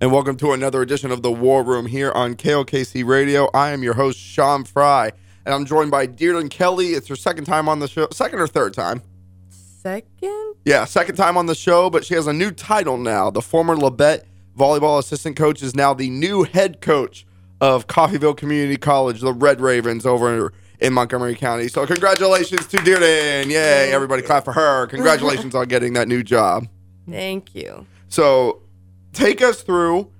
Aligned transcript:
and 0.00 0.12
welcome 0.12 0.36
to 0.36 0.52
another 0.52 0.82
edition 0.82 1.10
of 1.10 1.22
the 1.22 1.30
War 1.30 1.62
Room 1.62 1.86
here 1.86 2.10
on 2.12 2.34
KLKC 2.34 3.06
Radio. 3.06 3.48
I 3.54 3.70
am 3.70 3.82
your 3.82 3.94
host, 3.94 4.18
Sean 4.18 4.64
Fry, 4.64 5.12
and 5.46 5.54
I'm 5.54 5.64
joined 5.64 5.90
by 5.90 6.06
Deardin 6.06 6.48
Kelley. 6.48 6.88
It's 6.88 7.08
her 7.08 7.16
second 7.16 7.44
time 7.44 7.68
on 7.68 7.78
the 7.78 7.88
show, 7.88 8.08
second 8.10 8.40
or 8.40 8.46
third 8.46 8.74
time? 8.74 9.02
Second? 9.50 10.56
Yeah, 10.64 10.84
second 10.84 11.16
time 11.16 11.36
on 11.36 11.46
the 11.46 11.54
show, 11.54 11.90
but 11.90 12.04
she 12.04 12.14
has 12.14 12.26
a 12.26 12.32
new 12.32 12.50
title 12.50 12.98
now. 12.98 13.30
The 13.30 13.42
former 13.42 13.76
Labette 13.76 14.22
volleyball 14.58 14.98
assistant 14.98 15.36
coach 15.36 15.62
is 15.62 15.74
now 15.74 15.94
the 15.94 16.10
new 16.10 16.42
head 16.42 16.80
coach 16.80 17.26
of 17.60 17.86
Coffeyville 17.86 18.36
Community 18.36 18.76
College, 18.76 19.20
the 19.20 19.32
Red 19.32 19.60
Ravens 19.60 20.04
over 20.04 20.52
in 20.80 20.92
Montgomery 20.92 21.34
County. 21.36 21.68
So 21.68 21.86
congratulations 21.86 22.66
to 22.66 22.78
Deardin. 22.78 23.48
Yay, 23.48 23.92
everybody 23.92 24.22
clap 24.22 24.44
for 24.44 24.52
her. 24.52 24.86
Congratulations 24.88 25.54
on 25.54 25.68
getting 25.68 25.92
that 25.92 26.08
new 26.08 26.22
job. 26.22 26.66
Thank 27.08 27.54
you. 27.54 27.86
So 28.08 28.60
take 29.14 29.42
us 29.42 29.62
through 29.62 30.10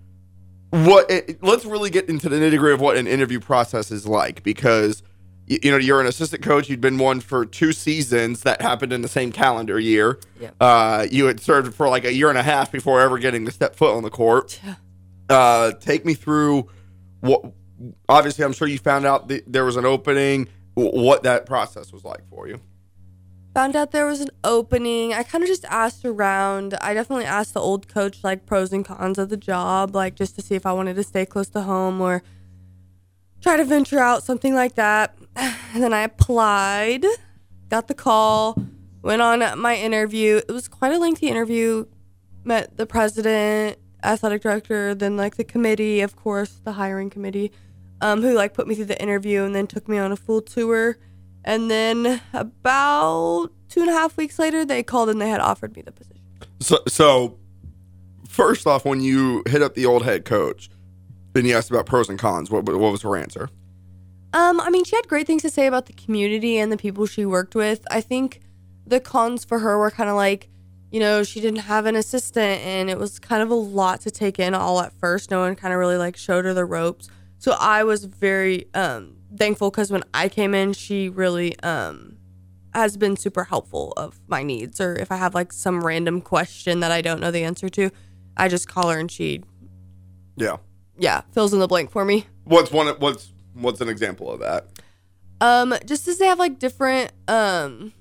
what 0.71 1.11
it, 1.11 1.43
let's 1.43 1.64
really 1.64 1.91
get 1.91 2.09
into 2.09 2.29
the 2.29 2.37
nitty 2.37 2.59
gritty 2.59 2.75
of 2.75 2.81
what 2.81 2.96
an 2.96 3.07
interview 3.07 3.39
process 3.39 3.91
is 3.91 4.07
like 4.07 4.43
because 4.43 5.03
you, 5.46 5.59
you 5.63 5.71
know 5.71 5.77
you're 5.77 6.01
an 6.01 6.07
assistant 6.07 6.43
coach 6.43 6.68
you'd 6.68 6.81
been 6.81 6.99
one 6.99 7.21
for 7.21 7.46
two 7.46 7.73
seasons 7.73 8.43
that 8.43 8.61
happened 8.61 8.93
in 8.93 9.03
the 9.03 9.09
same 9.09 9.31
calendar 9.31 9.79
year. 9.79 10.18
Yep. 10.41 10.57
uh, 10.61 11.07
you 11.11 11.27
had 11.27 11.41
served 11.41 11.75
for 11.75 11.89
like 11.89 12.04
a 12.04 12.13
year 12.13 12.29
and 12.29 12.39
a 12.39 12.43
half 12.43 12.73
before 12.73 13.01
ever 13.01 13.18
getting 13.18 13.45
to 13.45 13.53
step 13.53 13.77
foot 13.77 13.95
on 13.95 14.03
the 14.03 14.11
court. 14.11 14.61
Uh, 15.29 15.73
take 15.81 16.04
me 16.04 16.15
through 16.15 16.68
what 17.21 17.43
obviously 18.09 18.45
i'm 18.45 18.53
sure 18.53 18.68
you 18.68 18.79
found 18.79 19.07
out 19.07 19.29
that 19.29 19.51
there 19.51 19.65
was 19.65 19.76
an 19.76 19.85
opening. 19.85 20.49
What 20.75 21.23
that 21.23 21.46
process 21.46 21.93
was 21.93 22.04
like 22.04 22.29
for 22.29 22.49
you 22.49 22.61
Found 23.54 23.76
out 23.76 23.93
there 23.93 24.04
was 24.04 24.21
an 24.21 24.31
opening. 24.43 25.14
I 25.14 25.22
kind 25.22 25.44
of 25.44 25.49
just 25.49 25.64
asked 25.67 26.04
around. 26.04 26.75
I 26.81 26.93
definitely 26.93 27.25
asked 27.25 27.54
the 27.54 27.61
old 27.61 27.86
coach 27.86 28.25
like 28.25 28.46
pros 28.46 28.72
and 28.72 28.85
cons 28.85 29.17
of 29.17 29.29
the 29.29 29.36
job, 29.36 29.95
like 29.95 30.17
just 30.17 30.35
to 30.35 30.43
see 30.43 30.57
if 30.57 30.67
I 30.67 30.72
wanted 30.72 30.96
to 30.96 31.04
stay 31.04 31.25
close 31.25 31.49
to 31.50 31.62
home 31.62 32.00
or 32.00 32.25
try 33.41 33.56
to 33.56 33.64
venture 33.64 34.01
out, 34.01 34.25
something 34.25 34.55
like 34.55 34.75
that. 34.75 35.17
And 35.75 35.83
then 35.83 35.92
I 35.92 36.03
applied, 36.03 37.05
got 37.69 37.89
the 37.89 37.95
call, 37.95 38.56
went 39.03 39.20
on 39.20 39.59
my 39.59 39.75
interview. 39.75 40.41
It 40.48 40.53
was 40.53 40.69
quite 40.69 40.92
a 40.92 40.98
lengthy 40.98 41.27
interview. 41.27 41.86
Met 42.45 42.77
the 42.77 42.86
president, 42.86 43.79
athletic 44.05 44.42
director, 44.42 44.95
then 44.95 45.17
like 45.17 45.34
the 45.34 45.42
committee, 45.42 46.01
of 46.01 46.14
course, 46.14 46.61
the 46.62 46.75
hiring 46.75 47.11
committee, 47.11 47.51
um, 48.01 48.23
who 48.23 48.34
like 48.34 48.55
put 48.55 48.69
me 48.69 48.77
through 48.77 48.84
the 48.84 49.03
interview 49.03 49.42
and 49.42 49.53
then 49.53 49.67
took 49.67 49.89
me 49.89 49.98
on 49.98 50.12
a 50.12 50.17
full 50.17 50.41
tour. 50.41 50.97
And 51.45 51.70
then 51.70 52.20
about 52.33 53.50
two 53.69 53.81
and 53.81 53.91
a 53.91 53.92
half 53.92 54.17
weeks 54.17 54.39
later, 54.39 54.64
they 54.64 54.83
called 54.83 55.11
and 55.11 55.20
they 55.20 55.28
had 55.28 55.41
offered 55.41 55.77
me 55.77 55.83
the 55.83 55.92
position. 55.92 56.23
So, 56.61 56.78
so 56.89 57.39
first 58.28 58.67
off, 58.67 58.84
when 58.84 59.01
you 59.01 59.42
hit 59.47 59.62
up 59.62 59.75
the 59.75 59.86
old 59.86 60.05
head 60.05 60.25
coach 60.25 60.70
and 61.34 61.47
you 61.47 61.55
asked 61.55 61.70
about 61.70 61.86
pros 61.86 62.09
and 62.09 62.19
cons, 62.19 62.51
what, 62.51 62.64
what 62.64 62.78
was 62.78 63.03
her 63.03 63.17
answer? 63.17 63.51
Um, 64.33 64.61
I 64.61 64.70
mean, 64.70 64.84
she 64.84 64.97
had 64.97 65.06
great 65.06 65.27
things 65.27 65.42
to 65.42 65.51
say 65.51 65.67
about 65.67 65.86
the 65.86 65.92
community 65.92 66.59
and 66.59 66.73
the 66.73 66.77
people 66.77 67.06
she 67.06 67.25
worked 67.27 67.55
with. 67.55 67.86
I 67.91 68.01
think 68.01 68.41
the 68.86 68.98
cons 68.98 69.45
for 69.45 69.61
her 69.61 69.79
were 69.79 69.91
kind 69.91 70.11
of 70.11 70.17
like, 70.17 70.48
you 70.91 71.01
know, 71.01 71.23
she 71.23 71.41
didn't 71.41 71.61
have 71.61 71.86
an 71.86 71.95
assistant 71.95 72.61
and 72.62 72.89
it 72.89 72.98
was 72.98 73.19
kind 73.19 73.42
of 73.42 73.51
a 73.51 73.55
lot 73.55 74.01
to 74.03 74.11
take 74.11 74.39
in 74.39 74.55
all 74.55 74.81
at 74.81 74.92
first. 74.92 75.31
No 75.31 75.41
one 75.41 75.55
kind 75.56 75.73
of 75.73 75.79
really 75.79 75.97
like 75.97 76.17
showed 76.17 76.45
her 76.45 76.55
the 76.55 76.64
ropes. 76.64 77.08
So 77.39 77.56
I 77.58 77.84
was 77.84 78.05
very 78.05 78.69
um 78.75 79.14
thankful 79.37 79.71
because 79.71 79.91
when 79.91 80.03
I 80.13 80.29
came 80.29 80.55
in, 80.55 80.73
she 80.73 81.09
really 81.09 81.59
um 81.61 82.17
has 82.75 82.97
been 82.97 83.17
super 83.17 83.45
helpful 83.45 83.93
of 83.97 84.21
my 84.27 84.43
needs 84.43 84.81
or 84.81 84.97
if 84.97 85.13
I 85.13 85.17
have 85.17 85.33
like 85.35 85.53
some 85.53 85.85
random 85.85 86.21
question 86.21 86.81
that 86.81 86.91
I 86.91 87.03
don't 87.03 87.21
know 87.21 87.31
the 87.31 87.45
answer 87.45 87.69
to, 87.69 87.91
I 88.37 88.49
just 88.49 88.67
call 88.69 88.89
her 88.91 88.99
and 88.99 89.11
she 89.11 89.43
Yeah. 90.37 90.57
yeah, 90.99 91.23
fills 91.33 91.53
in 91.53 91.61
the 91.61 91.69
blank 91.69 91.91
for 91.93 92.05
me. 92.05 92.27
What's 92.45 92.71
one? 92.73 92.89
What's 92.99 93.33
what's 93.55 93.81
an 93.81 93.89
example 93.89 94.31
of 94.31 94.41
that? 94.41 94.67
Um, 95.41 95.75
just 95.87 96.09
as 96.09 96.19
they 96.19 96.27
have 96.27 96.39
like 96.39 96.59
different 96.59 97.13
um 97.29 97.92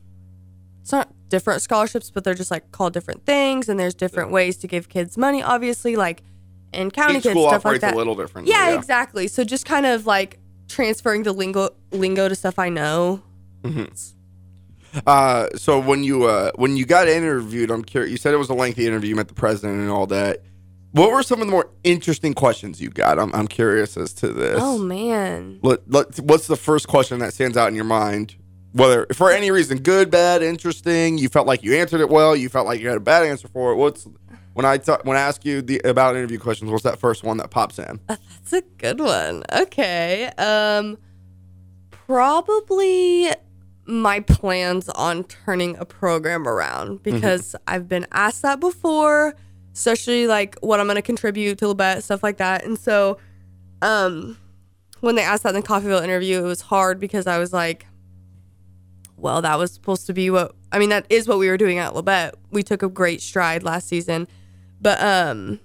it's 0.81 0.91
not 0.91 1.09
different 1.29 1.61
scholarships, 1.61 2.09
but 2.11 2.23
they're 2.23 2.33
just 2.33 2.51
like 2.51 2.71
called 2.71 2.93
different 2.93 3.25
things 3.25 3.69
and 3.69 3.79
there's 3.79 3.95
different 3.95 4.31
ways 4.31 4.57
to 4.57 4.67
give 4.67 4.89
kids 4.89 5.17
money, 5.17 5.41
obviously, 5.41 5.95
like 5.95 6.23
in 6.73 6.89
county 6.91 7.17
Each 7.17 7.23
kids, 7.23 7.33
school 7.33 7.47
stuff 7.49 7.63
like 7.65 7.75
operates 7.75 7.81
that. 7.83 7.93
a 7.93 7.97
little 7.97 8.15
differently. 8.15 8.51
yeah, 8.51 8.75
exactly. 8.75 9.27
So 9.27 9.43
just 9.43 9.65
kind 9.65 9.85
of 9.85 10.05
like 10.05 10.39
transferring 10.73 11.23
the 11.23 11.31
lingo 11.31 11.69
lingo 11.91 12.27
to 12.27 12.35
stuff 12.35 12.59
I 12.59 12.69
know. 12.69 13.21
Uh, 15.07 15.47
so 15.55 15.79
when 15.79 16.03
you 16.03 16.25
uh, 16.25 16.51
when 16.55 16.77
you 16.77 16.85
got 16.85 17.07
interviewed, 17.07 17.71
I'm 17.71 17.83
curious. 17.83 18.11
You 18.11 18.17
said 18.17 18.33
it 18.33 18.37
was 18.37 18.49
a 18.49 18.53
lengthy 18.53 18.85
interview. 18.85 19.09
You 19.09 19.15
met 19.15 19.27
the 19.27 19.33
president 19.33 19.79
and 19.79 19.89
all 19.89 20.07
that. 20.07 20.41
What 20.91 21.11
were 21.11 21.23
some 21.23 21.41
of 21.41 21.47
the 21.47 21.51
more 21.51 21.71
interesting 21.83 22.33
questions 22.35 22.79
you 22.79 22.89
got? 22.89 23.17
I'm 23.17 23.33
I'm 23.33 23.47
curious 23.47 23.97
as 23.97 24.13
to 24.15 24.31
this. 24.31 24.59
Oh 24.61 24.77
man. 24.77 25.59
Let, 25.63 25.89
let, 25.89 26.19
what's 26.19 26.47
the 26.47 26.55
first 26.55 26.87
question 26.87 27.19
that 27.19 27.33
stands 27.33 27.57
out 27.57 27.69
in 27.69 27.75
your 27.75 27.85
mind? 27.85 28.35
Whether 28.73 29.07
for 29.13 29.31
any 29.31 29.51
reason, 29.51 29.79
good, 29.79 30.09
bad, 30.09 30.41
interesting, 30.41 31.17
you 31.17 31.29
felt 31.29 31.47
like 31.47 31.63
you 31.63 31.75
answered 31.75 32.01
it 32.01 32.09
well, 32.09 32.35
you 32.35 32.49
felt 32.49 32.65
like 32.65 32.79
you 32.79 32.87
had 32.87 32.97
a 32.97 33.01
bad 33.01 33.23
answer 33.23 33.47
for 33.47 33.71
it. 33.71 33.75
What's 33.75 34.07
when 34.53 34.65
I 34.65 34.77
ta- 34.77 34.99
when 35.03 35.17
I 35.17 35.21
ask 35.21 35.43
you 35.45 35.61
the 35.61 35.81
about 35.83 36.15
interview 36.15 36.39
questions, 36.39 36.71
what's 36.71 36.83
that 36.83 36.99
first 36.99 37.23
one 37.23 37.37
that 37.37 37.49
pops 37.49 37.79
in? 37.79 37.99
That's 38.07 38.53
a 38.53 38.61
good 38.77 38.99
one. 38.99 39.43
Okay. 39.51 40.31
Um 40.37 40.97
probably 41.89 43.29
my 43.85 44.19
plans 44.21 44.89
on 44.89 45.23
turning 45.25 45.75
a 45.77 45.85
program 45.85 46.47
around 46.47 47.03
because 47.03 47.55
I've 47.67 47.87
been 47.87 48.07
asked 48.11 48.41
that 48.43 48.59
before, 48.59 49.35
especially 49.73 50.27
like 50.27 50.57
what 50.59 50.79
I'm 50.79 50.85
going 50.85 50.95
to 50.95 51.01
contribute 51.01 51.57
to 51.59 51.65
Labette, 51.65 52.03
stuff 52.03 52.23
like 52.23 52.37
that. 52.37 52.63
And 52.63 52.77
so 52.77 53.17
um 53.81 54.37
when 55.01 55.15
they 55.15 55.21
asked 55.23 55.43
that 55.43 55.55
in 55.55 55.61
the 55.61 55.67
Coffeyville 55.67 56.03
interview, 56.03 56.39
it 56.39 56.47
was 56.47 56.61
hard 56.61 56.99
because 56.99 57.27
I 57.27 57.37
was 57.39 57.51
like 57.51 57.87
well, 59.17 59.41
that 59.41 59.57
was 59.57 59.71
supposed 59.71 60.05
to 60.07 60.13
be 60.13 60.29
what 60.29 60.53
I 60.71 60.79
mean, 60.79 60.89
that 60.89 61.05
is 61.09 61.27
what 61.27 61.37
we 61.39 61.47
were 61.47 61.57
doing 61.57 61.77
at 61.77 61.93
Labette. 61.93 62.33
We 62.51 62.61
took 62.61 62.83
a 62.83 62.89
great 62.89 63.21
stride 63.21 63.63
last 63.63 63.87
season. 63.87 64.27
But 64.83 65.01
um 65.01 65.59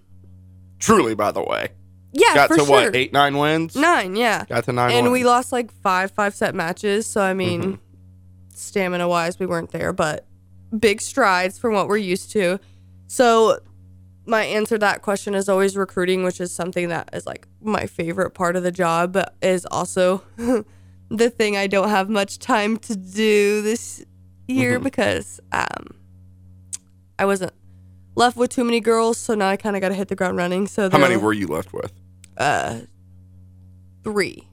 Truly, 0.79 1.15
by 1.15 1.33
the 1.33 1.43
way, 1.43 1.69
yeah, 2.13 2.35
got 2.35 2.49
to 2.51 2.55
sure. 2.57 2.67
what 2.67 2.97
eight 2.97 3.13
nine 3.13 3.37
wins? 3.37 3.75
Nine, 3.77 4.15
yeah. 4.17 4.45
Got 4.49 4.65
to 4.65 4.73
nine. 4.73 4.93
and 4.93 5.11
we 5.13 5.25
lost 5.25 5.53
like 5.53 5.71
five 5.83 6.11
five 6.13 6.35
set 6.35 6.55
matches 6.55 7.07
so 7.07 7.21
i 7.21 7.35
mean 7.35 7.61
Mm-hmm. 7.63 7.75
stamina 8.55 9.07
wise 9.09 9.39
we 9.39 9.47
weren't 9.47 9.71
there 9.73 9.93
but 9.93 10.25
big 10.79 11.01
strides 11.01 11.59
from 11.59 11.75
what 11.75 11.89
we're 11.89 11.97
used 11.97 12.31
to 12.33 12.59
so 13.07 13.59
my 14.27 14.45
answer 14.45 14.75
to 14.77 14.79
that 14.81 15.01
question 15.03 15.35
is 15.35 15.49
always 15.49 15.77
recruiting 15.77 16.23
which 16.25 16.41
is 16.41 16.53
something 16.53 16.89
that 16.91 17.09
is 17.13 17.25
like 17.27 17.47
my 17.63 17.87
favorite 17.87 18.31
part 18.31 18.55
of 18.57 18.63
the 18.63 18.71
job 18.73 19.13
but 19.13 19.35
is 19.43 19.67
also 19.71 20.23
the 21.11 21.31
thing 21.31 21.57
i 21.57 21.67
don't 21.67 21.89
have 21.89 22.09
much 22.11 22.39
time 22.39 22.77
to 22.77 22.95
do 22.97 23.63
this 23.63 24.05
year 24.47 24.75
Mm-hmm. 24.75 24.85
because 24.85 25.41
um 25.53 25.87
i 27.19 27.25
wasn't 27.25 27.53
left 28.19 28.37
with 28.37 28.51
too 28.51 28.65
many 28.65 28.81
girls 28.81 29.17
so 29.17 29.35
now 29.35 29.49
i 29.49 29.57
kind 29.57 29.77
of 29.77 29.81
got 29.83 29.89
to 29.91 29.95
hit 29.95 30.09
the 30.09 30.17
ground 30.17 30.37
running 30.37 30.67
so 30.67 30.91
How 30.91 30.99
many 30.99 31.17
were 31.17 31.33
you 31.33 31.47
left 31.47 31.73
with? 31.73 31.93
uh 32.37 32.81
three 34.05 34.45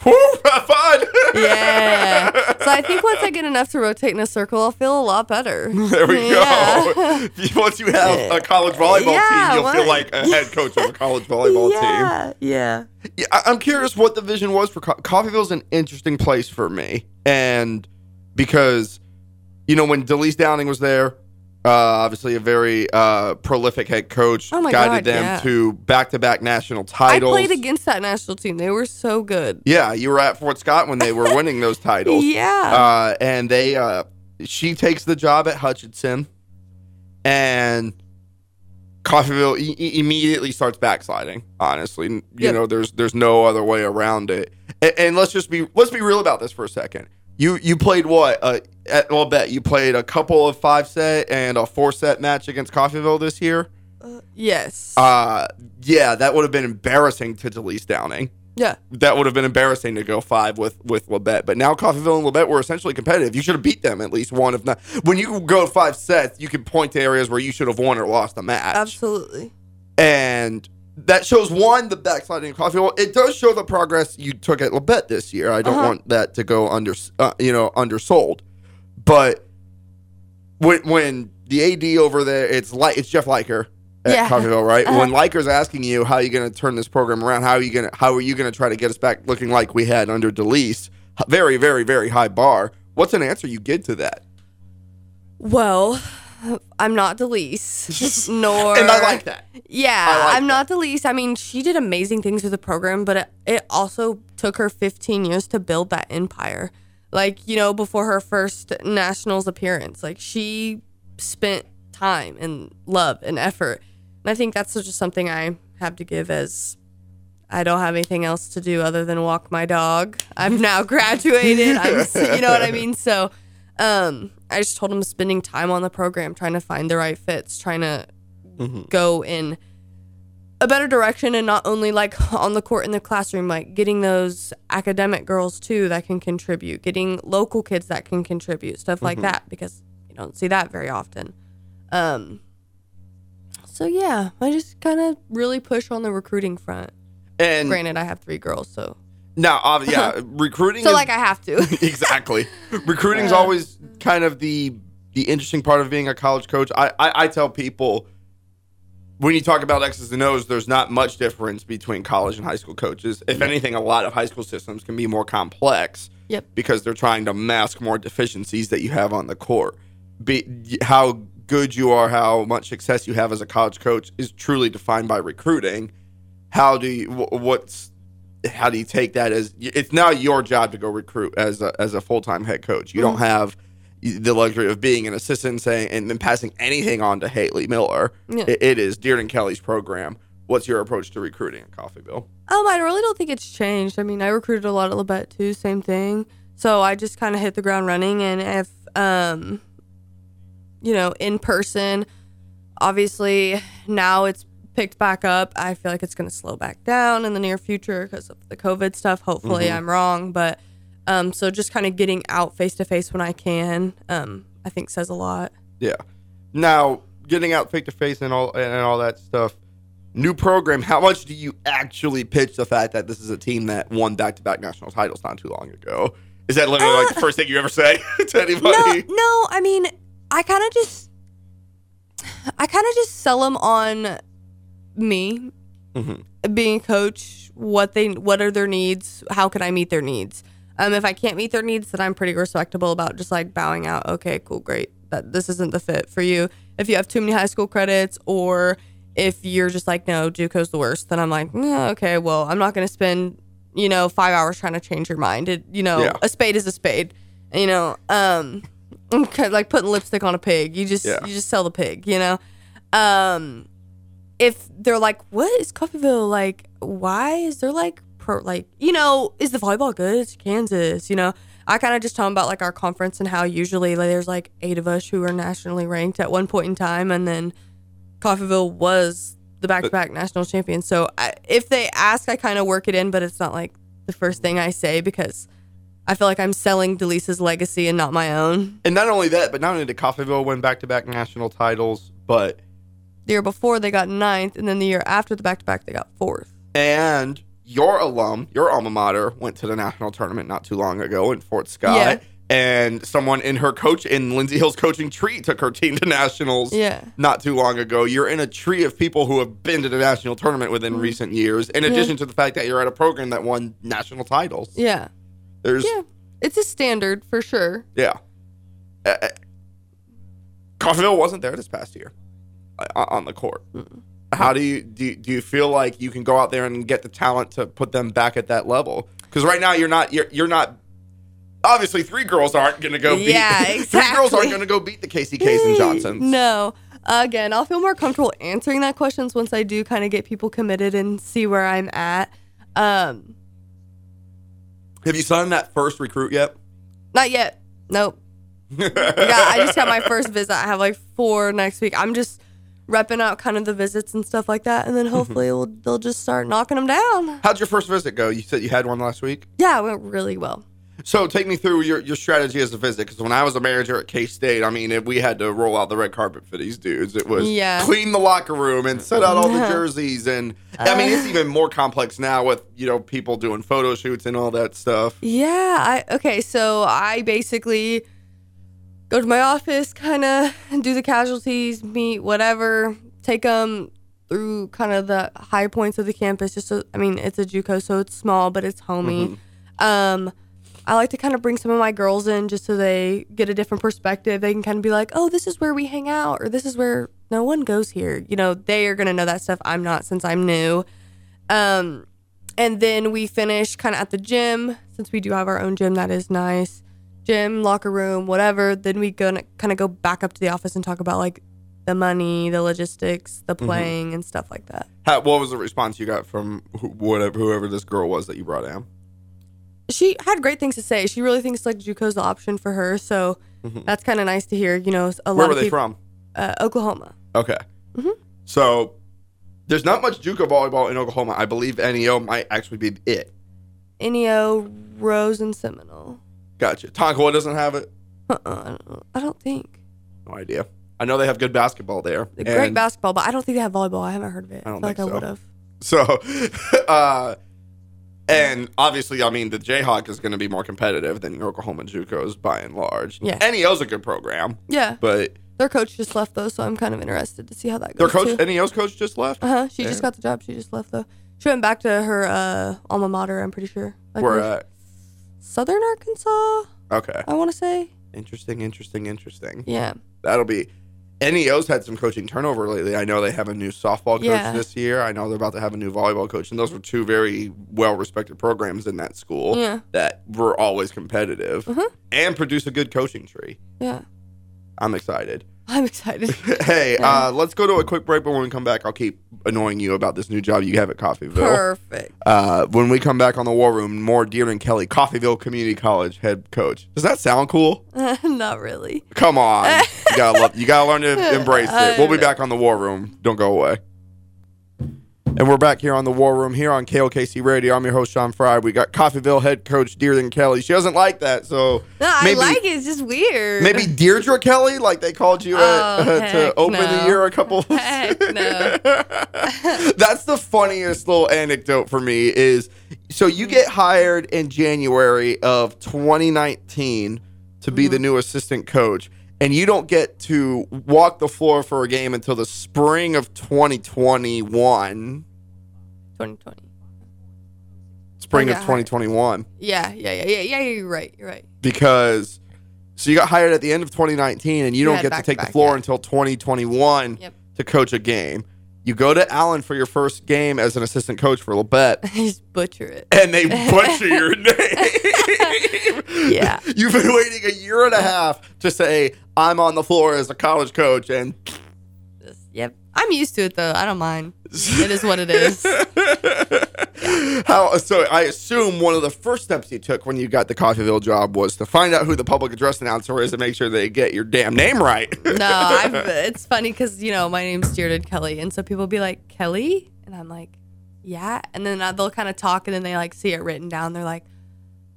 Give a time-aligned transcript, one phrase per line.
[0.06, 0.12] Woo,
[0.42, 1.00] fun.
[1.34, 2.30] Yeah.
[2.64, 5.04] So I think once I get enough to rotate in a circle, I'll feel a
[5.04, 5.70] lot better.
[5.90, 6.92] There we Yeah.
[6.94, 7.28] go.
[7.60, 9.76] Once you have a college volleyball Yeah, team, you'll what?
[9.76, 11.82] feel like a head coach of a college volleyball team.
[11.82, 12.84] yeah, yeah.
[13.18, 16.70] Yeah, I- I'm curious what the vision was for Co- Coffeyville's an interesting place for
[16.70, 17.86] me, and
[18.34, 19.00] because
[19.68, 21.14] you know when Delise Downing was there,
[21.64, 25.40] uh, obviously a very uh, prolific head coach, Oh my guided God, them yeah.
[25.40, 27.30] to back-to-back national titles.
[27.34, 28.56] I played against that national team.
[28.56, 29.60] They were so good.
[29.66, 32.24] Yeah, you were at Fort Scott when they were winning those titles.
[32.24, 32.72] Yeah.
[32.74, 34.04] Uh, and they, uh,
[34.44, 36.26] she takes the job at Hutchinson,
[37.24, 37.92] and
[39.02, 41.42] Coffeyville e- e- immediately starts backsliding.
[41.58, 42.54] Honestly, you Yep.
[42.54, 44.52] know, there's there's no other way around it.
[44.82, 47.08] And, and let's just be let's be real about this for a second.
[47.40, 48.38] You you played what?
[48.42, 52.20] Uh, at, well, bet you played a couple of five set and a four set
[52.20, 53.68] match against Coffeyville this year.
[54.34, 54.94] yes.
[54.96, 55.46] Uh,
[55.82, 58.76] yeah, that would have been embarrassing to Delise Downing yeah.
[58.90, 61.46] that would have been embarrassing to go five with with Labette.
[61.46, 63.34] But now Coffeyville and Labette were essentially competitive.
[63.34, 64.78] You should have beat them at least one, if not.
[65.04, 67.98] When you go five sets, you can point to areas where you should have won
[67.98, 68.76] or lost a match.
[68.76, 69.52] Absolutely.
[69.96, 72.98] And that shows one the backsliding in Coffeyville.
[72.98, 75.50] It does show the progress you took at Labette this year.
[75.50, 75.86] I don't Uh-huh.
[75.88, 78.42] want that to go under, uh, you know, undersold.
[79.04, 79.46] But
[80.58, 83.68] when when the AD over there, it's like it's Jeff Liker
[84.04, 84.28] at Yeah.
[84.28, 84.86] Coffeyville, right?
[84.88, 84.98] Uh-huh.
[84.98, 87.62] When Liker's asking you how are you going to turn this program around, how are
[87.62, 89.74] you going to how are you going to try to get us back looking like
[89.74, 90.90] we had under Delise?
[91.28, 92.72] Very, very, very high bar.
[92.94, 94.22] What's an answer you give to that?
[95.38, 96.00] Well,
[96.78, 99.46] I'm not Delise, nor And I like that.
[99.68, 101.04] Yeah, like I'm not Delise.
[101.04, 104.68] I mean, she did amazing things with the program, but it, it also took her
[104.68, 106.70] 15 years to build that empire.
[107.12, 110.80] Like, you know, before her first nationals appearance, like she
[111.18, 113.82] spent time and love and effort.
[114.24, 116.76] And I think that's just something I have to give as
[117.50, 120.20] I don't have anything else to do other than walk my dog.
[120.36, 121.76] I've now graduated.
[121.76, 122.94] I'm, you know what I mean?
[122.94, 123.30] So,
[123.80, 127.18] um, I just told him spending time on the program, trying to find the right
[127.18, 128.06] fits, trying to
[128.90, 129.56] go in
[130.60, 134.02] a better direction and not only like on the court in the classroom like getting
[134.02, 139.20] those academic girls too that can contribute getting local kids that can contribute stuff like
[139.22, 141.32] that because you don't see that very often.
[141.90, 142.40] Um
[143.64, 146.90] so yeah i just kind of really push on the recruiting front.
[147.38, 148.98] And granted i have three girls so
[149.36, 150.82] now, ob- uh, yeah, recruiting.
[150.82, 152.46] so is- like i have to exactly.
[152.70, 154.74] Recruiting Recruiting's always kind of the
[155.12, 156.70] the interesting part of being a college coach.
[156.76, 158.06] I, I I tell people
[159.18, 162.56] when you talk about X's and O's, there's not much difference between college and high
[162.56, 163.22] school coaches.
[163.28, 166.08] If anything, a lot of high school systems can be more complex.
[166.28, 166.46] Yep.
[166.54, 169.76] Because they're trying to mask more deficiencies that you have on the court.
[170.24, 174.32] Be, how good you are, how much success you have as a college coach is
[174.32, 175.90] truly defined by recruiting.
[176.50, 177.90] How do you what's
[178.46, 181.78] how do you take that as it's now your job to go recruit as a
[181.80, 182.94] as a full time head coach.
[182.94, 183.56] You don't have
[184.02, 187.66] the luxury of being an assistant and saying and then passing anything on to Haley
[187.66, 188.12] Miller.
[188.28, 188.44] Yeah.
[188.46, 190.16] It, it is Deardin Kelley's program.
[190.46, 192.24] What's your approach to recruiting at Coffeyville?
[192.48, 193.98] Um, I really don't think it's changed.
[193.98, 196.26] I mean, I recruited a lot at Labette too, same thing.
[196.56, 199.60] So I just kind of hit the ground running, and if um,
[200.82, 202.06] you know, in person,
[202.80, 204.44] obviously now it's
[204.74, 205.52] picked back up.
[205.56, 208.48] I feel like it's going to slow back down in the near future because of
[208.48, 209.22] the COVID stuff.
[209.22, 210.60] Hopefully, I'm wrong, but
[211.06, 214.70] um, so just kind of getting out face to face when I can, um, I
[214.70, 215.52] think says a lot.
[215.78, 215.96] Yeah.
[216.52, 219.56] Now, getting out face to face and all and all that stuff.
[220.12, 220.82] New program.
[220.82, 224.16] How much do you actually pitch the fact that this is a team that won
[224.16, 226.14] back to back national titles not too long ago?
[226.48, 229.04] Is that literally like the first thing you ever say to anybody?
[229.08, 229.46] No, no.
[229.50, 229.86] I mean,
[230.32, 231.10] I kind of just,
[232.58, 234.18] I kind of just sell them on
[234.96, 235.50] me
[236.54, 237.50] being a coach.
[237.54, 239.22] What they, what are their needs?
[239.30, 240.42] How can I meet their needs?
[240.78, 243.86] Um, if I can't meet their needs, then I'm pretty respectable about just like bowing
[243.86, 244.06] out.
[244.08, 244.90] Okay, cool, great.
[245.10, 246.48] That this isn't the fit for you.
[246.78, 248.78] If you have too many high school credits, or
[249.14, 252.58] if you're just like, no, JUCO's the worst, then I'm like, "Yeah, okay, well, I'm
[252.58, 253.36] not gonna spend,
[253.74, 255.48] you know, five hours trying to change your mind.
[255.50, 256.12] It, you know, Yeah.
[256.22, 257.12] a spade is a spade.
[257.52, 258.62] You know, um,
[259.38, 260.76] like putting lipstick on a pig.
[260.76, 261.18] You just Yeah.
[261.26, 262.06] you just sell the pig.
[262.06, 262.38] You know,
[262.92, 263.66] um,
[264.40, 266.64] if they're like, what is Coffeyville like?
[266.80, 270.16] Why is there like pro like you know is the volleyball good?
[270.16, 271.10] It's Kansas.
[271.10, 271.34] You know,
[271.66, 274.26] I kind of just tell them about like our conference and how usually like, there's
[274.26, 277.52] like eight of us who are nationally ranked at one point in time, and then
[278.18, 280.80] Coffeyville was the back-to-back national champion.
[280.80, 283.74] So I, if they ask, I kind of work it in, but it's not like
[284.06, 285.48] the first thing I say because
[286.06, 288.80] I feel like I'm selling Delisa's legacy and not my own.
[288.86, 292.10] And not only that, but not only did Coffeyville win back to back national titles,
[292.26, 292.60] but
[293.30, 296.08] The year before they got ninth, and then the year after the back-to-back they got
[296.18, 296.52] fourth.
[296.74, 301.30] and your alum, your alma mater, went to the national tournament not too long ago
[301.30, 301.94] in Fort Scott.
[301.96, 302.18] Yeah.
[302.52, 306.72] And someone in her coach in Lindsay Hill's coaching tree took her team to nationals
[306.72, 307.04] Yeah.
[307.16, 308.02] not too long ago.
[308.02, 311.02] You're in a tree of people who have been to the national tournament within Mm-hmm.
[311.02, 314.24] recent years, in addition to the fact that you're at a program that won national
[314.24, 314.70] titles.
[314.76, 315.06] Yeah.
[315.62, 316.02] There's Yeah.
[316.42, 317.84] It's a standard for sure.
[317.94, 318.14] Yeah.
[319.06, 319.28] Uh, uh,
[320.80, 322.10] Coffeyville wasn't there this past year
[322.96, 323.62] on the court.
[324.32, 325.04] How do you do?
[325.04, 327.66] You, do you feel like you can go out there and get the talent to
[327.66, 329.08] put them back at that level?
[329.22, 330.12] Because right now you're not.
[330.12, 330.76] You're, you're not.
[331.62, 333.28] Obviously, three girls aren't going to go beat.
[333.28, 336.22] Yeah, three girls aren't going to go beat the KCKs and Johnsons.
[336.22, 336.74] No.
[337.06, 340.50] Again, I'll feel more comfortable answering that questions once I do kind of get people
[340.50, 342.30] committed and see where I'm at.
[342.76, 343.34] Um,
[345.04, 346.54] Have you signed that first recruit yet?
[347.14, 347.60] not yet.
[347.88, 348.20] Nope.
[348.78, 350.52] I, got, I just got my first visit.
[350.52, 351.98] I have like four next week.
[351.98, 352.40] I'm just
[352.90, 355.98] repping out kind of the visits and stuff like that, and then hopefully we'll, they'll
[355.98, 357.40] just start knocking them down.
[357.42, 358.28] How'd your first visit go?
[358.28, 359.46] You said you had one last week.
[359.58, 360.64] Yeah, it went really well.
[361.02, 363.60] So take me through your, your strategy as a visit because when I was a
[363.60, 366.46] manager at K State, I mean, if we had to roll out the red carpet
[366.46, 367.16] for these dudes.
[367.16, 367.82] It was Yeah.
[367.86, 371.16] clean the locker room and set out all the jerseys, and I mean, Uh.
[371.16, 374.74] it's even more complex now with you know people doing photo shoots and all that
[374.74, 375.16] stuff.
[375.22, 375.46] Yeah,
[375.80, 378.02] I okay, so I basically
[379.10, 383.90] go to my office, kind of do the casualties, meet whatever, take them
[384.28, 386.54] through kind of the high points of the campus.
[386.54, 389.38] Just so I mean, it's a JUCO, so it's small, but it's homey.
[389.78, 390.32] Um,
[390.86, 393.48] I like to kind of bring some of my girls in just so they get
[393.48, 394.40] a different perspective.
[394.40, 396.64] They can kind of be like, "Oh, this is where we hang out," or "This
[396.64, 399.58] is where no one goes here." You know, they are gonna know that stuff.
[399.64, 400.84] I'm not since I'm new.
[401.48, 402.06] Um,
[402.56, 405.76] and then we finish kind of at the gym since we do have our own
[405.76, 405.94] gym.
[405.94, 406.82] That is nice.
[407.30, 408.74] Gym, locker room, whatever.
[408.74, 411.42] Then we gonna kind of go back up to the office and talk about like
[411.86, 414.88] the money, the logistics, the playing, and stuff like that.
[415.06, 418.36] How, what was the response you got from who, whatever whoever this girl was that
[418.36, 418.84] you brought in?
[419.90, 421.06] She had great things to say.
[421.06, 424.56] She really thinks like JUCO's the option for her, so that's kind of nice to
[424.56, 424.76] hear.
[424.76, 425.22] You know, a Mm-hmm.
[425.24, 425.96] Where lot were of they people, from?
[426.34, 427.14] Uh, Oklahoma.
[427.36, 427.58] Okay.
[427.94, 428.20] Mm-hmm.
[428.44, 428.94] So
[429.68, 431.34] there's not much JUCO volleyball in Oklahoma.
[431.38, 433.32] I believe NEO might actually be it.
[434.00, 434.68] Neo,
[434.98, 436.18] Rose, and Seminole.
[436.60, 436.88] Gotcha.
[436.88, 437.90] Tonkawa doesn't have it.
[438.28, 438.76] Uh-uh,
[439.14, 439.36] I don't.
[439.36, 439.80] I think.
[440.28, 440.66] No idea.
[441.00, 442.26] I know they have good basketball there.
[442.26, 444.04] Great basketball, but I don't think they have volleyball.
[444.04, 444.62] I haven't heard of it.
[444.66, 445.14] I don't like think I so.
[445.14, 445.40] would have.
[445.80, 446.18] So,
[446.88, 447.34] uh,
[448.28, 452.40] and obviously, I mean, the Jayhawk is going to be more competitive than Oklahoma JUCOs
[452.40, 453.18] by and large.
[453.22, 453.38] Yeah.
[453.50, 454.96] NEO's a good program, Yeah.
[455.00, 457.96] but Their coach just left though, so I'm kind of interested to see how that
[457.96, 458.12] goes.
[458.12, 458.44] their coach, too.
[458.44, 459.42] NEO's coach, just left.
[459.42, 459.68] Uh huh.
[459.68, 460.42] She just got the job.
[460.42, 461.06] She just left though.
[461.38, 463.40] She went back to her uh, alma mater.
[463.40, 463.96] I'm pretty sure.
[464.14, 464.68] Like her- at
[465.40, 466.62] Southern Arkansas.
[466.92, 467.22] okay.
[467.26, 467.90] I want to say.
[468.14, 469.64] Interesting, interesting, interesting.
[469.66, 469.94] Yeah.
[470.22, 470.68] That'll be.
[471.22, 472.96] NEO's had some coaching turnover lately.
[472.96, 474.52] I know they have a new softball coach Yeah.
[474.52, 475.02] this year.
[475.02, 477.52] I know they're about to have a new volleyball coach, and those were two very
[477.72, 479.80] well respected programs in that school Yeah.
[479.92, 481.86] that were always competitive Mhm.
[482.10, 483.58] and produce a good coaching tree.
[483.80, 484.00] Yeah.
[484.78, 485.44] I'm excited.
[485.72, 486.30] I'm excited.
[486.62, 489.20] hey, uh, let's go to a quick break, but when we come back, I'll keep
[489.46, 491.36] annoying you about this new job you have at Coffeyville.
[491.36, 492.12] Perfect.
[492.26, 496.18] Uh, when we come back on the War Room, more Deardin Kelley, Coffeyville Community College
[496.18, 496.88] head coach.
[496.94, 497.84] Does that sound cool?
[498.24, 499.04] Not really.
[499.14, 499.66] Come on,
[500.10, 501.98] you gotta love, you gotta learn to embrace it.
[501.98, 503.16] We'll be back on the War Room.
[503.22, 503.78] Don't go away.
[505.36, 507.74] And we're back here on the War Room here on KLKC Radio.
[507.74, 508.58] I'm your host Sean Fry.
[508.58, 510.60] We got Coffeyville head coach Deirdre Kelly.
[510.60, 512.64] She doesn't like that, so No, I maybe like it.
[512.64, 513.62] It's just weird.
[513.62, 517.30] maybe Deirdre Kelly, like they called you at, Oh, to heck open the year a
[517.30, 517.62] couple.
[517.62, 518.76] Heck no.
[519.96, 522.68] That's the funniest little anecdote for me is
[523.08, 527.20] so you get hired in January of 2019
[527.62, 528.02] to be the Mm-hmm.
[528.02, 529.10] new assistant coach
[529.40, 533.32] and you don't get to walk the floor for a game until the spring of
[533.34, 535.24] 2021
[536.18, 536.62] 2020.
[538.18, 540.60] spring oh, of 2021 Yeah, yeah, yeah, yeah, yeah.
[540.60, 541.14] You're right.
[541.18, 541.44] You're right.
[541.62, 542.40] because
[542.96, 545.40] so you got hired at the end of 2019 and you don't get to take
[545.40, 547.34] the floor until 2021 Yep.
[547.56, 548.44] to coach a game
[548.84, 552.08] you go to Allen for your first game as an assistant coach for Labette I
[552.08, 553.06] just butcher it.
[553.12, 556.32] and they butcher your name.
[556.32, 556.60] Yeah.
[556.76, 560.30] You've been waiting a year and a half to say, I'm on the floor as
[560.30, 561.10] a college coach.
[561.10, 561.34] And
[562.52, 562.74] yep.
[562.94, 563.72] I'm used to it though.
[563.74, 564.32] I don't mind.
[564.52, 565.64] It is what it is.
[567.46, 570.54] How, so I assume one of the first steps you took when you got the
[570.54, 573.68] Coffeyville job was to find out who the public address announcer is and make sure
[573.68, 575.12] they get your damn name right.
[575.24, 579.00] No, I've, it's funny because you know my name's Deardin Kelley, and so people be
[579.00, 580.50] like Kelly, and I'm like,
[581.02, 583.68] yeah, and then uh, they'll kind of talk, and then they like see it written
[583.68, 583.92] down.
[583.92, 584.24] They're like,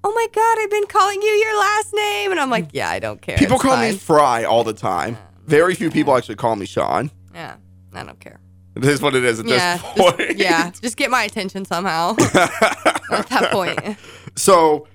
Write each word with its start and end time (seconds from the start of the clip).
oh 0.04 0.14
my 0.14 0.28
god, 0.34 0.58
I've 0.60 0.70
been 0.70 0.88
calling 0.88 1.22
you 1.22 1.30
your 1.30 1.60
last 1.60 1.94
name, 1.94 2.32
and 2.32 2.40
I'm 2.40 2.50
like, 2.50 2.70
yeah, 2.74 2.90
I 2.90 3.00
don't 3.00 3.22
care. 3.22 3.38
people 3.38 3.56
It's 3.56 3.64
call 3.64 3.78
me. 3.78 3.94
Fry 3.94 4.44
all 4.44 4.64
the 4.64 4.74
time. 4.74 5.18
Very 5.46 5.76
few 5.76 5.92
people 5.92 6.16
actually 6.16 6.36
call 6.36 6.56
me 6.56 6.66
Sean. 6.66 7.12
Yeah, 7.34 7.56
I 7.94 8.04
don't 8.04 8.20
care. 8.20 8.40
This 8.76 8.96
is 8.96 9.02
what 9.02 9.16
it 9.16 9.24
is 9.24 9.40
at 9.40 9.46
Yeah, 9.48 9.78
this 9.78 9.86
point. 9.94 10.18
just, 10.18 10.38
yeah, 10.40 10.72
just 10.82 10.98
get 10.98 11.12
my 11.12 11.24
attention 11.24 11.64
somehow. 11.66 12.16
At 13.12 13.28
that 13.30 13.50
point, 13.52 13.80
So, 14.36 14.88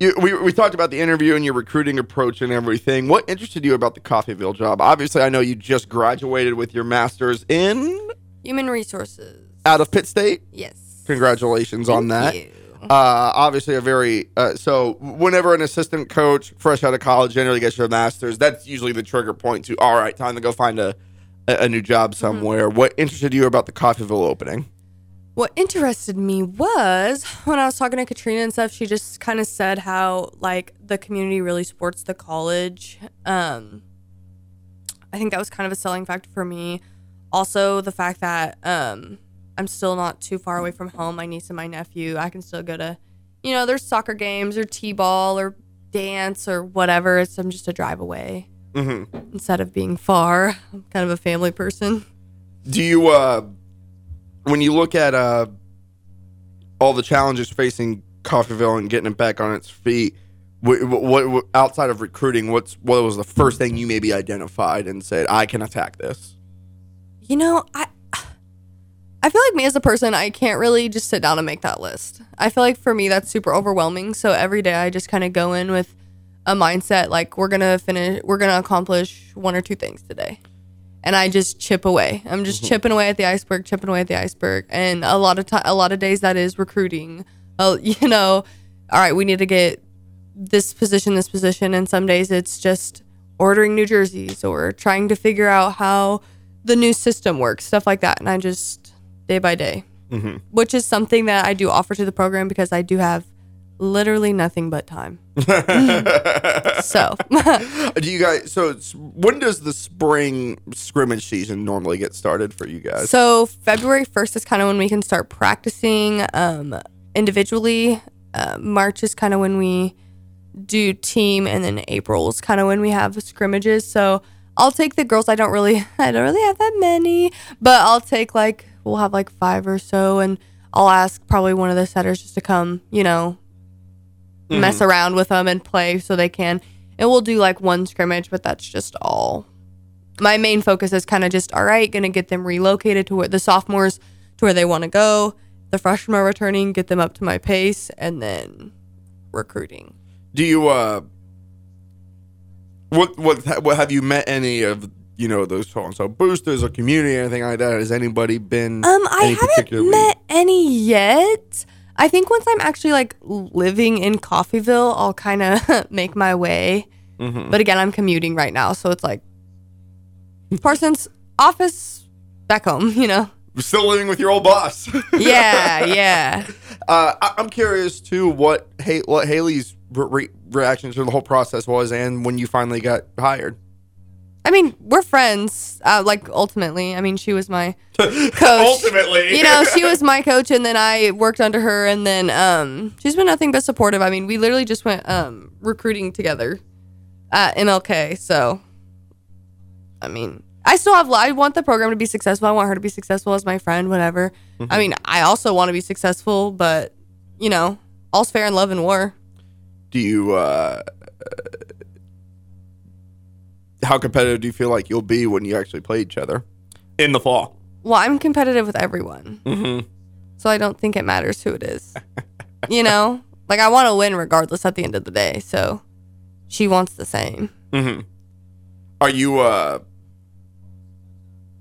you, 0.00 0.12
we, 0.20 0.34
we 0.34 0.52
talked 0.52 0.74
about 0.74 0.90
the 0.90 1.00
interview 1.00 1.34
and 1.36 1.44
your 1.44 1.54
recruiting 1.54 1.98
approach 1.98 2.42
and 2.42 2.52
everything. 2.52 3.06
What 3.08 3.24
interested 3.28 3.64
you 3.64 3.74
about 3.74 3.94
the 3.94 4.00
Coffeyville 4.00 4.56
job? 4.56 4.80
Obviously, 4.80 5.22
I 5.22 5.28
know 5.28 5.38
you 5.40 5.54
just 5.54 5.88
graduated 5.88 6.54
with 6.54 6.74
your 6.74 6.82
master's 6.84 7.44
in 7.48 8.10
human 8.42 8.68
resources. 8.68 9.40
out 9.64 9.80
of 9.80 9.90
Pitt 9.92 10.06
State. 10.08 10.42
Yes. 10.52 11.02
Congratulations 11.06 11.88
on 11.88 12.08
that. 12.08 12.34
You. 12.34 12.50
Uh, 12.82 12.86
obviously, 13.34 13.74
a 13.74 13.80
very 13.80 14.28
uh, 14.36 14.54
so 14.54 14.94
whenever 15.00 15.52
an 15.54 15.62
assistant 15.62 16.08
coach 16.08 16.54
fresh 16.58 16.84
out 16.84 16.94
of 16.94 17.00
college 17.00 17.34
generally 17.34 17.58
gets 17.60 17.76
your 17.76 17.88
master's, 17.88 18.38
that's 18.38 18.66
usually 18.68 18.92
the 18.92 19.02
trigger 19.02 19.34
point 19.34 19.64
to 19.64 19.76
all 19.78 19.96
right, 19.96 20.16
time 20.16 20.36
to 20.36 20.40
go 20.40 20.52
find 20.52 20.78
a 20.78 20.94
a, 21.48 21.64
a 21.64 21.68
new 21.68 21.82
job 21.82 22.12
Mm-hmm. 22.12 22.20
somewhere. 22.20 22.68
What 22.68 22.94
interested 22.96 23.34
you 23.34 23.46
about 23.46 23.66
the 23.66 23.72
Coffeyville 23.72 24.28
opening? 24.28 24.68
What 25.34 25.52
interested 25.56 26.16
me 26.16 26.42
was 26.42 27.24
when 27.44 27.58
I 27.58 27.66
was 27.66 27.78
talking 27.78 27.98
to 27.98 28.04
Katrina 28.04 28.40
and 28.42 28.52
stuff, 28.52 28.72
she 28.72 28.86
just 28.86 29.20
kind 29.20 29.38
of 29.40 29.46
said 29.46 29.78
how 29.80 30.30
like 30.38 30.74
the 30.84 30.98
community 30.98 31.40
really 31.40 31.64
supports 31.64 32.02
the 32.02 32.14
college. 32.14 32.98
Um 33.24 33.82
I 35.12 35.18
think 35.18 35.30
that 35.30 35.38
was 35.38 35.48
kind 35.48 35.64
of 35.64 35.72
a 35.72 35.76
selling 35.76 36.04
factor 36.04 36.28
for 36.30 36.44
me. 36.44 36.80
Also 37.32 37.80
the 37.80 37.92
fact 37.92 38.20
that 38.20 38.58
um 38.64 39.18
I'm 39.56 39.66
still 39.68 39.96
not 39.96 40.20
too 40.20 40.38
far 40.38 40.58
away 40.58 40.70
from 40.72 40.88
home. 40.88 41.16
My 41.16 41.26
niece 41.26 41.50
and 41.50 41.56
my 41.56 41.66
nephew, 41.66 42.16
I 42.16 42.30
can 42.30 42.42
still 42.42 42.62
go 42.62 42.76
to 42.76 42.98
you 43.44 43.54
know, 43.54 43.64
there's 43.64 43.82
soccer 43.82 44.14
games 44.14 44.58
or 44.58 44.64
T-ball 44.64 45.38
or 45.38 45.56
dance 45.92 46.48
or 46.48 46.64
whatever. 46.64 47.20
It's 47.20 47.38
I'm 47.38 47.50
just 47.50 47.68
a 47.68 47.72
drive 47.72 48.00
away 48.00 48.48
Mm-hmm. 48.74 49.32
instead 49.32 49.60
of 49.60 49.72
being 49.72 49.96
far. 49.96 50.56
I'm 50.72 50.84
kind 50.90 51.04
of 51.04 51.10
a 51.10 51.16
family 51.16 51.50
person. 51.50 52.04
Do 52.68 52.82
you 52.82 53.08
uh 53.08 53.42
when 54.44 54.60
you 54.60 54.74
look 54.74 54.94
at 54.94 55.14
uh 55.14 55.46
all 56.80 56.92
the 56.92 57.02
challenges 57.02 57.50
facing 57.50 58.02
Coffeyville 58.22 58.78
and 58.78 58.90
getting 58.90 59.10
it 59.10 59.16
back 59.16 59.40
on 59.40 59.54
its 59.54 59.70
feet. 59.70 60.14
What, 60.60 60.82
what, 60.84 61.28
what 61.28 61.44
outside 61.54 61.88
of 61.88 62.00
recruiting? 62.00 62.50
What's 62.50 62.74
what 62.74 63.02
was 63.02 63.16
the 63.16 63.24
first 63.24 63.58
thing 63.58 63.76
you 63.76 63.86
maybe 63.86 64.12
identified 64.12 64.86
and 64.86 65.04
said 65.04 65.26
I 65.30 65.46
can 65.46 65.62
attack 65.62 65.96
this? 65.98 66.34
You 67.22 67.36
know, 67.36 67.64
I 67.74 67.86
I 69.22 69.30
feel 69.30 69.40
like 69.46 69.54
me 69.54 69.64
as 69.64 69.76
a 69.76 69.80
person, 69.80 70.14
I 70.14 70.30
can't 70.30 70.58
really 70.58 70.88
just 70.88 71.08
sit 71.08 71.22
down 71.22 71.38
and 71.38 71.46
make 71.46 71.60
that 71.62 71.80
list. 71.80 72.22
I 72.38 72.50
feel 72.50 72.62
like 72.62 72.76
for 72.76 72.92
me 72.92 73.08
that's 73.08 73.30
super 73.30 73.54
overwhelming. 73.54 74.14
So 74.14 74.32
every 74.32 74.62
day 74.62 74.74
I 74.74 74.90
just 74.90 75.08
kind 75.08 75.22
of 75.22 75.32
go 75.32 75.52
in 75.52 75.70
with 75.70 75.94
a 76.48 76.54
mindset 76.54 77.10
like 77.10 77.36
we're 77.36 77.48
to 77.48 77.78
finish 77.78 78.22
we're 78.24 78.38
to 78.38 78.58
accomplish 78.58 79.32
one 79.34 79.54
or 79.54 79.60
two 79.60 79.76
things 79.76 80.02
today. 80.02 80.40
And 81.04 81.14
I 81.14 81.28
just 81.28 81.60
chip 81.60 81.84
away. 81.84 82.22
I'm 82.26 82.44
just 82.44 82.62
mm-hmm. 82.62 82.68
chipping 82.68 82.90
away 82.90 83.10
at 83.10 83.18
the 83.18 83.26
iceberg, 83.26 83.66
chipping 83.66 83.88
away 83.88 84.00
at 84.00 84.08
the 84.08 84.16
iceberg. 84.16 84.66
And 84.70 85.04
a 85.04 85.16
lot 85.16 85.38
of 85.38 85.46
time 85.46 85.62
a 85.66 85.74
lot 85.74 85.92
of 85.92 85.98
days 85.98 86.20
that 86.20 86.36
is 86.36 86.58
recruiting. 86.58 87.26
Oh, 87.58 87.76
you 87.82 88.08
know, 88.08 88.44
all 88.90 88.98
right, 88.98 89.14
we 89.14 89.26
need 89.26 89.38
to 89.38 89.46
get 89.46 89.84
this 90.34 90.72
position, 90.72 91.14
this 91.14 91.28
position, 91.28 91.74
and 91.74 91.86
some 91.88 92.06
days 92.06 92.30
it's 92.30 92.58
just 92.58 93.02
ordering 93.38 93.74
new 93.74 93.84
jerseys 93.84 94.42
or 94.42 94.72
trying 94.72 95.08
to 95.08 95.16
figure 95.16 95.48
out 95.48 95.74
how 95.74 96.22
the 96.64 96.76
new 96.76 96.94
system 96.94 97.38
works, 97.38 97.66
stuff 97.66 97.86
like 97.86 98.00
that. 98.00 98.20
And 98.20 98.28
I 98.28 98.38
just 98.38 98.94
day 99.26 99.38
by 99.38 99.54
day, 99.54 99.84
mm-hmm. 100.10 100.38
which 100.50 100.72
is 100.72 100.86
something 100.86 101.26
that 101.26 101.44
I 101.44 101.52
do 101.52 101.68
offer 101.68 101.94
to 101.94 102.06
the 102.06 102.12
program 102.12 102.48
because 102.48 102.72
I 102.72 102.80
do 102.80 102.96
have 102.96 103.26
literally 103.78 104.32
nothing 104.32 104.70
but 104.70 104.86
time. 104.86 105.18
so 106.82 107.14
Do 107.94 108.10
you 108.10 108.18
guys? 108.18 108.52
So 108.52 108.74
when 108.94 109.38
does 109.38 109.60
the 109.60 109.72
spring 109.72 110.58
scrimmage 110.74 111.26
season 111.26 111.64
normally 111.64 111.98
get 111.98 112.14
started 112.14 112.52
for 112.52 112.66
you 112.66 112.80
guys? 112.80 113.10
So 113.10 113.46
February 113.46 114.04
first 114.04 114.36
is 114.36 114.44
kind 114.44 114.62
of 114.62 114.68
when 114.68 114.78
we 114.78 114.88
can 114.88 115.02
start 115.02 115.28
practicing 115.28 116.26
um, 116.34 116.78
individually. 117.14 118.02
Uh, 118.34 118.58
March 118.58 119.02
is 119.02 119.14
kind 119.14 119.32
of 119.32 119.40
when 119.40 119.58
we 119.58 119.94
do 120.66 120.92
team, 120.92 121.46
and 121.46 121.64
then 121.64 121.84
April 121.88 122.28
is 122.28 122.40
kind 122.40 122.60
of 122.60 122.66
when 122.66 122.80
we 122.80 122.90
have 122.90 123.20
scrimmages. 123.22 123.88
So 123.88 124.22
I'll 124.56 124.72
take 124.72 124.96
the 124.96 125.04
girls. 125.04 125.28
I 125.28 125.34
don't 125.34 125.52
really, 125.52 125.86
I 125.98 126.10
don't 126.10 126.24
really 126.24 126.42
have 126.42 126.58
that 126.58 126.74
many, 126.78 127.32
but 127.60 127.80
I'll 127.80 128.00
take 128.00 128.34
like 128.34 128.66
we'll 128.84 128.96
have 128.96 129.12
like 129.12 129.30
five 129.30 129.66
or 129.66 129.78
so, 129.78 130.18
and 130.18 130.38
I'll 130.72 130.90
ask 130.90 131.24
probably 131.26 131.54
one 131.54 131.70
of 131.70 131.76
the 131.76 131.86
setters 131.86 132.22
just 132.22 132.34
to 132.34 132.40
come, 132.40 132.82
you 132.90 133.04
know, 133.04 133.38
mess 134.48 134.80
around 134.80 135.14
with 135.14 135.28
them 135.28 135.46
and 135.48 135.62
play 135.62 135.98
so 135.98 136.16
they 136.16 136.28
can. 136.28 136.60
And 136.98 137.08
we'll 137.08 137.20
do 137.20 137.38
like 137.38 137.60
one 137.60 137.86
scrimmage, 137.86 138.30
but 138.30 138.42
that's 138.42 138.66
just 138.66 138.96
all 139.00 139.46
my 140.20 140.36
main 140.36 140.62
focus 140.62 140.92
is 140.92 141.04
kind 141.04 141.24
of 141.24 141.30
just 141.30 141.52
all 141.52 141.64
right, 141.64 141.90
gonna 141.90 142.08
get 142.08 142.28
them 142.28 142.46
relocated 142.46 143.06
to 143.08 143.16
where 143.16 143.28
the 143.28 143.38
sophomores 143.38 143.98
to 144.38 144.44
where 144.44 144.54
they 144.54 144.64
want 144.64 144.82
to 144.82 144.88
go. 144.88 145.34
The 145.70 145.78
freshmen 145.78 146.16
are 146.16 146.24
returning, 146.24 146.72
get 146.72 146.86
them 146.86 146.98
up 146.98 147.14
to 147.14 147.24
my 147.24 147.38
pace, 147.38 147.90
and 147.98 148.22
then 148.22 148.72
recruiting. 149.32 149.94
Do 150.34 150.44
you 150.44 150.68
uh 150.68 151.02
what 152.90 153.18
what 153.18 153.62
what 153.62 153.76
have 153.76 153.92
you 153.92 154.02
met 154.02 154.28
any 154.28 154.62
of 154.62 154.90
you 155.16 155.28
know 155.28 155.44
those 155.44 155.68
so 155.68 155.84
and 155.84 155.94
so 155.94 156.08
boosters 156.08 156.62
or 156.62 156.68
community 156.68 157.16
or 157.16 157.20
anything 157.22 157.42
like 157.42 157.58
that? 157.58 157.72
Has 157.72 157.92
anybody 157.92 158.38
been 158.38 158.84
Um, 158.84 159.06
I 159.10 159.36
haven't 159.40 159.90
met 159.90 160.18
any 160.28 160.72
yet. 160.72 161.66
I 162.00 162.08
think 162.08 162.30
once 162.30 162.44
I'm 162.48 162.60
actually 162.60 162.92
like 162.92 163.16
living 163.22 163.98
in 163.98 164.18
Coffeyville, 164.18 164.94
I'll 164.96 165.12
kind 165.14 165.42
of 165.42 165.60
make 165.90 166.14
my 166.16 166.34
way. 166.34 166.86
Mhm. 167.18 167.50
But 167.50 167.60
again, 167.60 167.76
I'm 167.78 167.90
commuting 167.92 168.34
right 168.36 168.52
now, 168.52 168.72
so 168.72 168.90
it's 168.90 169.02
like 169.02 169.20
Parsons 170.62 171.08
office 171.38 172.04
back 172.46 172.64
home, 172.64 172.90
you 172.96 173.06
know. 173.08 173.28
still 173.58 173.86
living 173.88 174.06
with 174.08 174.20
your 174.20 174.30
old 174.30 174.44
boss. 174.44 174.88
Yeah, 175.18 175.84
yeah. 175.84 176.46
uh, 176.86 177.14
I, 177.20 177.34
I'm 177.38 177.50
curious 177.50 178.00
too 178.00 178.28
what 178.28 178.68
hey, 178.80 179.00
what 179.06 179.26
Haley's 179.26 179.76
re- 179.92 180.28
reaction 180.50 180.92
to 180.92 181.04
the 181.04 181.10
whole 181.10 181.22
process 181.22 181.66
was, 181.66 181.90
and 181.92 182.24
when 182.24 182.38
you 182.38 182.46
finally 182.46 182.80
got 182.80 183.02
hired. 183.18 183.58
I 184.44 184.50
mean, 184.50 184.74
we're 184.80 185.02
friends. 185.02 185.80
Uh, 185.84 186.02
like 186.04 186.28
ultimately, 186.30 186.94
I 186.94 187.00
mean, 187.00 187.16
she 187.16 187.32
was 187.32 187.50
my 187.50 187.74
coach. 187.98 188.42
Ultimately, 188.42 189.36
you 189.36 189.42
know, 189.42 189.64
she 189.74 189.84
was 189.84 190.02
my 190.02 190.22
coach, 190.30 190.50
and 190.50 190.64
then 190.64 190.76
I 190.76 191.10
worked 191.10 191.40
under 191.40 191.60
her, 191.60 191.86
and 191.86 192.06
then 192.06 192.30
um, 192.30 192.94
she's 193.00 193.14
been 193.14 193.26
nothing 193.26 193.52
but 193.52 193.64
supportive. 193.64 194.00
I 194.00 194.10
mean, 194.10 194.26
we 194.26 194.38
literally 194.38 194.64
just 194.64 194.84
went 194.84 195.06
um, 195.08 195.52
recruiting 195.60 196.12
together 196.12 196.60
at 197.30 197.56
MLK. 197.56 198.16
So, 198.16 198.60
I 200.00 200.08
mean, 200.08 200.42
I 200.64 200.76
still 200.76 200.94
have. 200.94 201.10
I 201.10 201.32
want 201.32 201.54
the 201.54 201.62
program 201.62 201.90
to 201.90 201.96
be 201.96 202.06
successful. 202.06 202.48
I 202.48 202.52
want 202.52 202.68
her 202.68 202.74
to 202.74 202.80
be 202.80 202.88
successful 202.88 203.34
as 203.34 203.44
my 203.44 203.58
friend. 203.58 203.90
Whatever. 203.90 204.32
I 204.70 204.78
mean, 204.78 204.94
I 205.04 205.20
also 205.20 205.52
want 205.52 205.68
to 205.68 205.72
be 205.72 205.80
successful, 205.80 206.52
but 206.52 206.94
you 207.38 207.50
know, 207.50 207.78
all's 208.12 208.30
fair 208.30 208.46
in 208.46 208.54
love 208.54 208.70
and 208.70 208.82
war. 208.82 209.14
do 209.90 209.98
you 209.98 210.32
uh 210.34 210.82
how 213.82 213.98
competitive 213.98 214.40
do 214.40 214.48
you 214.48 214.52
feel 214.52 214.70
like 214.70 214.88
you'll 214.90 215.02
be 215.02 215.26
when 215.26 215.44
you 215.44 215.56
actually 215.56 215.80
play 215.80 216.00
each 216.00 216.16
other 216.18 216.44
in 216.98 217.12
the 217.12 217.20
fall 217.20 217.56
Well, 217.82 217.94
I'm 217.94 218.18
competitive 218.18 218.66
with 218.66 218.76
everyone. 218.76 219.40
mm-hmm. 219.44 219.86
so 220.36 220.50
I 220.50 220.58
don't 220.58 220.78
think 220.78 220.96
it 220.96 221.04
matters 221.04 221.42
who 221.42 221.54
it 221.54 221.62
is. 221.62 221.94
you 222.68 222.82
know, 222.82 223.22
like 223.48 223.60
I 223.60 223.68
want 223.68 223.86
to 223.88 223.94
win 223.94 224.16
regardless 224.16 224.64
at 224.64 224.74
the 224.74 224.84
end 224.84 224.94
of 224.94 225.04
the 225.04 225.10
day. 225.10 225.38
So 225.40 225.82
she 226.48 226.66
wants 226.68 226.94
the 226.94 227.04
same. 227.06 227.50
Mm-hmm. 227.72 228.00
are 229.02 229.10
you 229.10 229.38
uh 229.40 229.78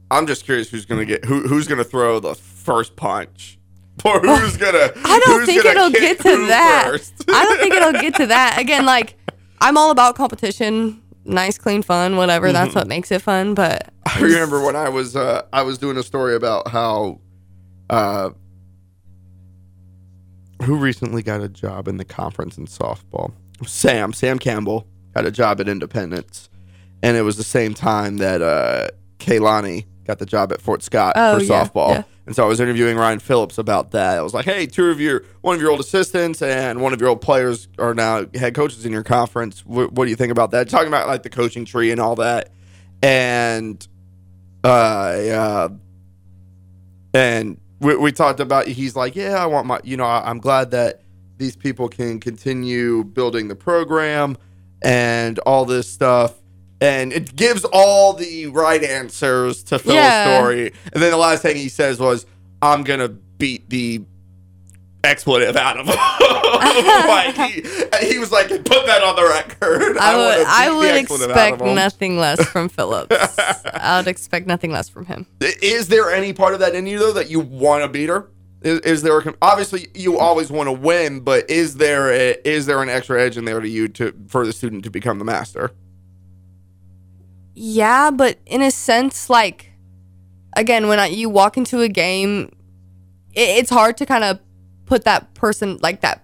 i'm 0.10 0.26
just 0.26 0.46
curious 0.46 0.70
who's 0.70 0.86
gonna 0.86 1.04
get 1.04 1.26
who 1.26 1.42
who's 1.42 1.68
gonna 1.68 1.84
throw 1.84 2.20
the 2.22 2.34
first 2.34 2.96
punch 2.96 3.60
or 4.06 4.22
who's 4.22 4.56
gonna 4.64 4.90
I 5.04 5.20
don't 5.26 5.40
who's 5.40 5.46
think 5.48 5.64
gonna 5.64 5.80
it'll 5.80 5.92
kick 5.92 6.02
get 6.02 6.20
to 6.20 6.48
that. 6.48 6.86
first? 6.88 7.26
I 7.30 7.44
don't 7.44 7.60
think 7.60 7.74
it'll 7.74 7.92
get 7.94 8.16
to 8.16 8.28
that. 8.28 8.58
Again, 8.58 8.86
like 8.86 9.18
I'm 9.60 9.76
all 9.78 9.92
about 9.92 10.16
competition, 10.16 11.02
nice, 11.28 11.58
clean, 11.58 11.82
fun, 11.82 12.16
whatever. 12.16 12.52
That's 12.52 12.74
what 12.76 12.88
makes 12.88 13.12
it 13.12 13.22
fun. 13.22 13.54
But 13.54 13.94
I 14.06 14.20
remember 14.22 14.64
when 14.64 14.76
I 14.76 14.90
was 14.90 15.16
uh, 15.16 15.44
I 15.54 15.62
was 15.64 15.78
doing 15.78 15.98
a 15.98 16.04
story 16.04 16.36
about 16.36 16.68
how 16.70 17.20
uh, 17.90 18.30
who 20.64 20.76
recently 20.78 21.22
got 21.24 21.42
a 21.42 21.50
job 21.50 21.88
in 21.88 21.98
the 21.98 22.06
conference 22.06 22.58
in 22.58 22.66
softball. 22.66 23.32
Sam 23.66 24.14
Sam 24.14 24.40
Campbell 24.40 24.88
got 25.14 25.26
a 25.26 25.32
job 25.32 25.60
at 25.62 25.68
Independence, 25.68 26.50
and 27.04 27.16
it 27.18 27.22
was 27.22 27.38
the 27.38 27.44
same 27.44 27.74
time 27.74 28.18
that 28.18 28.42
uh, 28.42 28.88
Kaylani 29.20 29.86
got 30.06 30.20
the 30.20 30.26
job 30.26 30.52
at 30.52 30.62
Fort 30.62 30.84
Scott 30.84 31.14
Oh, 31.16 31.38
for 31.38 31.44
yeah, 31.44 31.64
softball. 31.68 31.90
yeah. 31.90 32.04
And 32.28 32.36
so 32.36 32.44
I 32.44 32.46
was 32.46 32.60
interviewing 32.60 32.98
Ryan 32.98 33.20
Phillips 33.20 33.58
about 33.58 33.92
that. 33.92 34.18
I 34.18 34.22
was 34.22 34.34
like, 34.34 34.44
"Hey, 34.44 34.68
two 34.68 34.90
of 34.90 35.00
your 35.00 35.24
one 35.42 35.56
of 35.56 35.62
your 35.62 35.72
old 35.72 35.80
assistants 35.80 36.42
and 36.42 36.82
one 36.82 36.92
of 36.92 37.00
your 37.00 37.10
old 37.10 37.22
players 37.22 37.70
are 37.80 37.94
now 37.94 38.26
head 38.36 38.54
coaches 38.54 38.86
in 38.86 38.92
your 38.92 39.04
conference. 39.04 39.66
What, 39.66 39.94
what 39.94 40.04
do 40.04 40.10
you 40.10 40.18
think 40.18 40.34
about 40.34 40.52
that?" 40.52 40.68
Talking 40.68 40.90
about 40.90 41.08
like 41.08 41.24
the 41.24 41.30
coaching 41.30 41.64
tree 41.64 41.90
and 41.90 42.02
all 42.02 42.16
that, 42.16 42.52
and 43.02 43.88
uh, 44.62 45.18
yeah, 45.22 45.68
and 47.14 47.62
we, 47.80 47.96
we 47.96 48.12
talked 48.12 48.42
about. 48.42 48.68
He's 48.68 48.94
like, 48.94 49.16
"Yeah, 49.16 49.42
I 49.42 49.46
want 49.46 49.66
my. 49.66 49.80
You 49.86 49.96
know, 49.96 50.04
I, 50.04 50.30
I'm 50.30 50.40
glad 50.40 50.72
that 50.72 51.04
these 51.38 51.56
people 51.56 51.88
can 51.88 52.20
continue 52.20 53.06
building 53.06 53.48
the 53.48 53.56
program 53.56 54.36
and 54.82 55.40
all 55.40 55.64
this 55.64 55.90
stuff." 55.90 56.34
And 56.80 57.12
it 57.12 57.36
gives 57.36 57.66
all 57.66 58.14
the 58.14 58.48
right 58.48 58.84
answers 58.84 59.64
to 59.64 59.80
Phil's 59.80 59.96
Yeah. 59.96 60.38
story. 60.40 60.74
And 60.94 61.02
then 61.02 61.12
the 61.12 61.18
last 61.18 61.42
thing 61.42 61.56
he 61.56 61.70
says 61.70 62.00
was, 62.00 62.26
"I'm 62.62 62.84
gonna 62.84 63.08
beat 63.10 63.70
the 63.70 64.04
expletive 65.04 65.56
out 65.56 65.80
of 65.80 65.88
him." 65.88 65.96
like 67.08 67.36
he, 67.36 67.64
he 68.08 68.20
was 68.20 68.32
like, 68.32 68.50
"Put 68.50 68.86
that 68.86 69.02
on 69.04 69.16
the 69.16 69.24
record." 69.24 69.98
I 69.98 70.16
wanna 70.16 70.38
would 70.38 70.48
I 70.48 70.72
would 70.72 70.96
expect 70.96 71.62
nothing 71.62 72.18
less 72.20 72.44
from 72.46 72.70
Phillips. 72.70 73.16
I 73.74 73.98
would 74.00 74.08
expect 74.08 74.48
nothing 74.48 74.72
less 74.72 74.88
from 74.90 75.06
him. 75.06 75.26
Is 75.42 75.88
there 75.88 76.12
any 76.12 76.34
part 76.34 76.54
of 76.54 76.60
that 76.60 76.76
in 76.76 76.86
you 76.88 77.00
though 77.00 77.14
that 77.14 77.30
you 77.30 77.40
want 77.40 77.84
to 77.84 77.88
beat 77.90 78.10
her? 78.10 78.28
Is, 78.62 78.80
is 78.82 79.02
there 79.04 79.18
a, 79.18 79.22
com- 79.24 79.36
obviously 79.42 79.88
you 79.94 80.18
always 80.18 80.50
want 80.52 80.68
to 80.68 80.72
win, 80.74 81.20
but 81.20 81.48
is 81.50 81.76
there 81.76 82.12
a, 82.12 82.36
is 82.44 82.66
there 82.66 82.82
an 82.82 82.90
extra 82.90 83.22
edge 83.22 83.38
in 83.38 83.46
there 83.46 83.60
to 83.60 83.70
you 83.70 83.88
to 83.90 84.14
for 84.28 84.46
the 84.46 84.54
student 84.54 84.84
to 84.86 84.90
become 84.92 85.20
the 85.20 85.26
master? 85.26 85.72
Yeah, 87.60 88.12
but 88.12 88.38
in 88.46 88.62
a 88.62 88.70
sense, 88.70 89.32
like 89.32 89.72
again, 90.56 90.88
when 90.88 91.00
I, 91.00 91.08
you 91.08 91.28
walk 91.28 91.58
into 91.58 91.82
a 91.82 91.90
game, 91.90 92.56
it, 93.34 93.50
it's 93.50 93.72
hard 93.72 93.98
to 93.98 94.06
kind 94.06 94.24
of 94.24 94.40
put 94.86 95.06
that 95.06 95.34
person 95.34 95.80
like 95.82 96.02
that 96.02 96.24